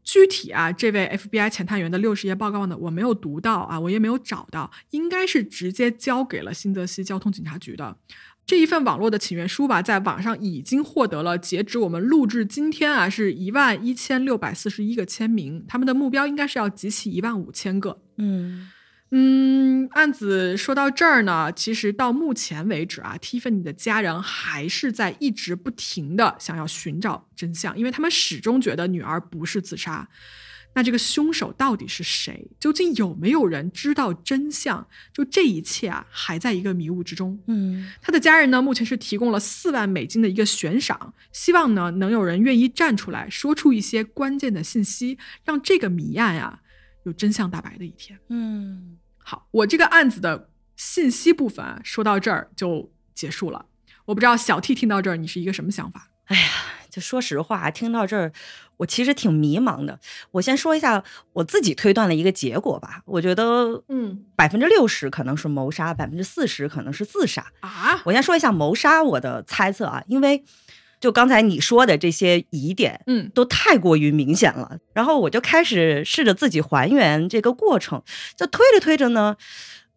[0.05, 7.97] 具体啊，这位 FBI 前探员的六十页报告呢，我没有读到啊，我也没有找到，应该是直接交给了新泽西交通警察局的
[8.45, 18.69] 这一份网络的请愿书吧，在网上已经获得了，截止我们录制今天啊，是一万一千六百四十一个签名，他们的目标应该是要集齐一万五千个，嗯。
[19.17, 30.09] 嗯，案子说到这儿呢，其实到目前为止啊，Tiffany 的家人还是在一直不停的想要寻找真相，因为他们始终觉得女儿不是自杀。
[30.73, 32.51] 那这个凶手到底是谁？
[32.59, 34.85] 究竟有没有人知道真相？
[35.13, 37.39] 就这一切啊，还在一个迷雾之中。
[37.47, 46.59] 嗯，他的家人呢，目前是提供了四万美金的一个悬赏，希望呢能有人愿意站出来说出一些关键的信息，让这个谜案啊
[47.03, 48.19] 有真相大白的一天。
[48.27, 48.97] 嗯。
[49.27, 53.65] 好，我这个案子的信息部分啊说到这儿就结束了。
[54.05, 56.09] 我不知道小 T 听到这儿你是一个什么想法？
[56.25, 56.47] 哎呀，
[56.91, 58.31] 就说实话，听到这儿
[58.77, 59.99] 我其实挺迷茫的。
[60.29, 61.03] 我先说一下
[61.33, 63.01] 我自己推断的一个结果吧。
[63.05, 68.01] 我觉得，嗯，百分之六十可能是谋杀，百分之四十可能是自杀啊。
[68.05, 70.45] 我先说一下谋杀我的猜测啊，因为。
[71.05, 74.79] 就刚才你说的这些疑点，嗯，都太过于明显了。
[74.91, 78.01] 然后我就开始试着自己还原这个过程，
[78.35, 79.37] 就推着推着呢，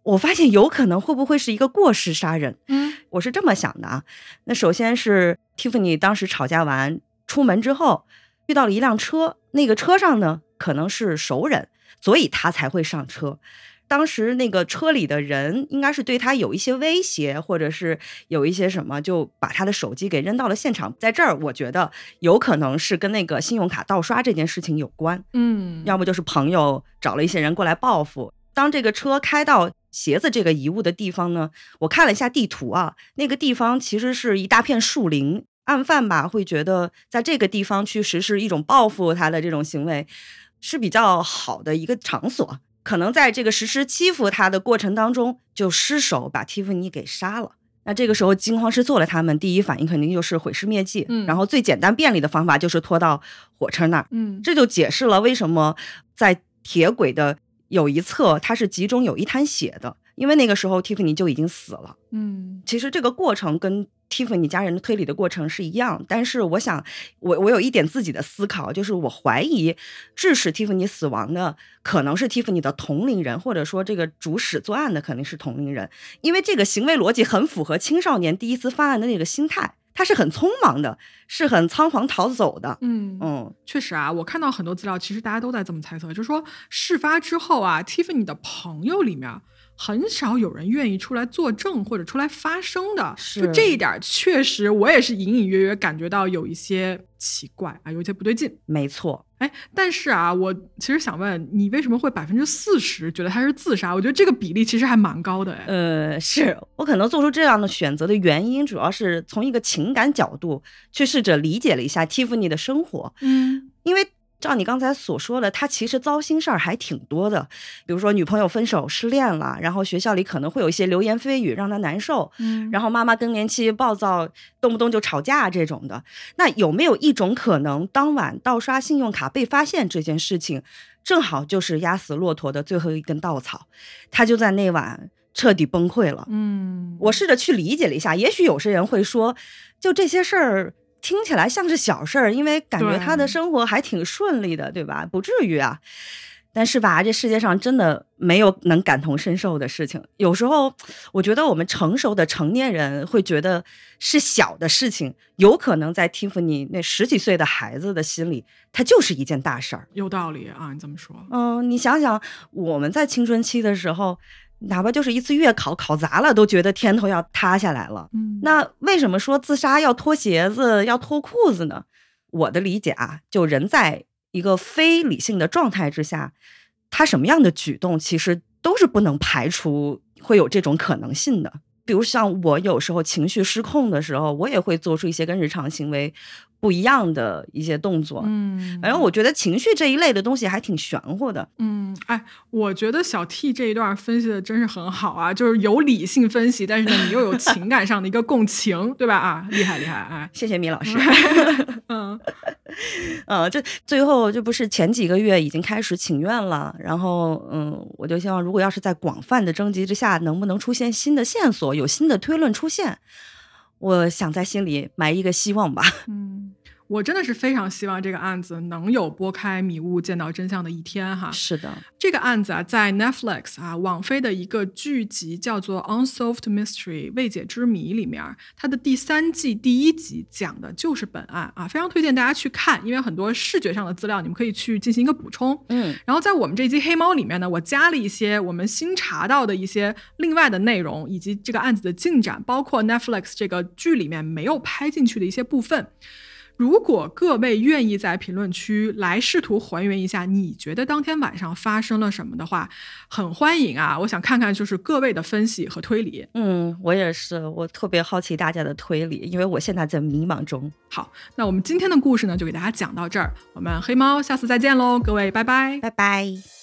[0.02, 2.59] 我发现有可能会不会是一个过失杀人？
[2.66, 4.04] 嗯，我是这么想的啊。
[4.44, 8.04] 那首先是 Tiffany 当时吵架完出门之后，
[8.44, 11.68] 遇到了一辆车，那个车上呢可能是熟人，
[12.02, 13.38] 所以他才会上车。
[13.89, 20.95] 当时那个车里的人应该是对他有一些威胁，或者是有一些什么，就把他的手机给扔到了现场。
[20.99, 25.24] 在这儿，我觉得有可能是跟那个信用卡盗刷这件事情有关。
[25.32, 28.32] 嗯，要么就是朋友找了一些人过来报复。
[28.55, 35.45] 当这个车开到鞋子这个遗物的地方呢，我看了一下地图啊，那个地方其实是一大片树林。
[35.64, 40.07] 案犯吧会觉得在这个地方去实施一种报复他的这种行为
[40.62, 42.59] 是比较好的一个场所。
[42.89, 47.51] 可能在这个实施欺负他的过程当中，就失手把蒂芙尼给杀了。
[47.84, 51.05] 那这个时候惊慌失措的他们，第一反应肯定就是毁尸灭迹。
[51.11, 53.20] 嗯，然后最简单便利的方法就是拖到
[53.59, 54.07] 火车那儿。
[54.11, 55.76] 嗯，这就解释了为什么
[56.16, 57.36] 在铁轨的
[57.68, 61.97] 有一侧，它是集中有一滩血的，因为那个时候蒂芙尼就已经死了。
[62.12, 63.86] 嗯，其实这个过程跟。
[64.09, 66.84] 蒂芙尼家人的推理的过程是一样，但是我想，
[67.20, 69.76] 我我有一点自己的思考，就是我怀疑
[70.16, 75.90] 致使 Tiffany 死亡的可能是 Tiffany 的同龄人，或者说这个主使作案的肯定是同龄人，
[76.22, 80.96] 因为这个行为逻辑很符合青少年第一次犯案的那个心态，他是很匆忙的，
[81.26, 82.78] 是很仓皇逃走的。
[82.80, 89.40] 嗯嗯，确实啊，我看到很多资料，其实大家都在这么猜测，就是说事发之后啊，，Tiffany 的朋友里面。
[89.81, 98.53] 很少有人愿意出来作证或者出来发声的，就这一点，确实我也是隐隐约约感觉到有一些奇怪啊，有一些不对劲。
[98.66, 103.95] 没错，哎，但是啊，我其实想问你，为什么会百分之四十觉得他是自杀？
[103.95, 105.53] 我觉得这个比例其实还蛮高的。
[105.53, 110.61] 哎，呃，是我可能做出这样的选择的原因，主要是从一个情感角度
[110.91, 113.14] 去试着理解了一下蒂芙尼的生活。
[113.20, 114.05] 嗯，因为。
[114.41, 117.49] 照你刚才所说的，他其实糟心事儿还挺多的，
[117.86, 124.28] 比如说女朋友分手、失恋了，然后学校里可能会有一些流言蜚语让他难受，嗯，然后妈妈更年期暴躁，
[124.61, 126.05] 动不动就吵架这种的。
[126.36, 130.62] 那有没有一种可能，当晚盗刷信用卡被发现这件事情，
[131.03, 133.66] 正好就是压死骆驼的最后一根稻草，
[134.11, 136.24] 他就在那晚彻底崩溃了。
[136.30, 139.34] 嗯，我试着去理解了一下，也许有些人会说，
[139.80, 140.74] 就这些事儿。
[141.01, 145.07] 听起来像是小事儿，因为感觉他的生活还挺顺利的，对吧？
[145.11, 145.78] 不至于啊。
[146.51, 150.03] 但是吧，这世界上真的没有能感同身受的事情。
[150.16, 150.74] 有时候，
[151.12, 153.62] 我觉得我们成熟的成年人会觉得
[154.01, 159.86] 是小的事情，有可能在 Tiffany 那十几岁的孩子的心里，它就是一件大事儿。
[159.92, 161.14] 有道理啊，你这么说。
[161.30, 162.20] 嗯，你想想，
[162.51, 164.18] 我们在青春期的时候。
[164.61, 168.09] 哪怕就是一次月考考砸了，都觉得天头要塌下来了。
[168.12, 171.84] 嗯，那为什么说自杀要脱鞋子、要脱裤子呢？
[172.30, 176.32] 我的理解啊，就人在一个非理性的状态之下，
[176.90, 181.52] 他什么样的举动其实都是不能排除会有这种可能性的。
[181.84, 186.12] 比如像我有时候情绪失控的时候，我也会做出一些跟日常行为。
[186.61, 199.16] 不一样的一些动作，嗯，反正我觉得情绪这一类的东西还挺玄乎的，嗯，哎，我觉得小 T 这一段分析的真是很好啊，就是有理性分析，但是呢，你又有情感上的一个共情，对吧？
[199.16, 200.98] 啊，厉害厉害，哎，谢谢米老师，
[201.88, 202.18] 嗯，
[203.26, 212.98] 呃，这最后这不是前几个月已经开始请愿了，然后嗯，我就希望如果要是在广泛的征集之下，能不能出现新的线索，有新的推论出现？
[213.79, 215.83] 我想在心里埋一个希望吧。
[216.09, 216.55] 嗯，
[216.89, 221.30] 我真的是非常希望这个案子能有拨开迷雾见到真相的一天哈。
[221.30, 228.24] 是的，这个案子啊，在 Netflix 啊，网飞的一个剧集叫做《Unsolved Mystery》未解之谜里面，
[228.57, 235.59] 它的第三季第一集讲的就是本案啊，非常推荐大家去看，因为很多视觉上的资料你们可以去进行一个补充。
[235.68, 245.89] 嗯，然后在我们这集黑猫里面呢，我加了一些我们新查到的一些另外的内容，以及这个案子的进展，包括 Netflix 这个剧里面没有拍进去的一些部分。
[246.59, 252.68] 如果各位愿意在评论区来试图还原一下，你觉得当天晚上发生了什么的话，
[253.09, 253.96] 很欢迎啊！
[253.96, 256.26] 我想看看就是各位的分析和推理。
[256.34, 260.70] 嗯，我也是，我特别好奇大家的推理，因为我现在在迷茫中。
[260.90, 266.57] 好，那我们今天的故事呢，就给大家讲到这儿，我们黑猫下次再见喽，各位，拜拜，拜拜。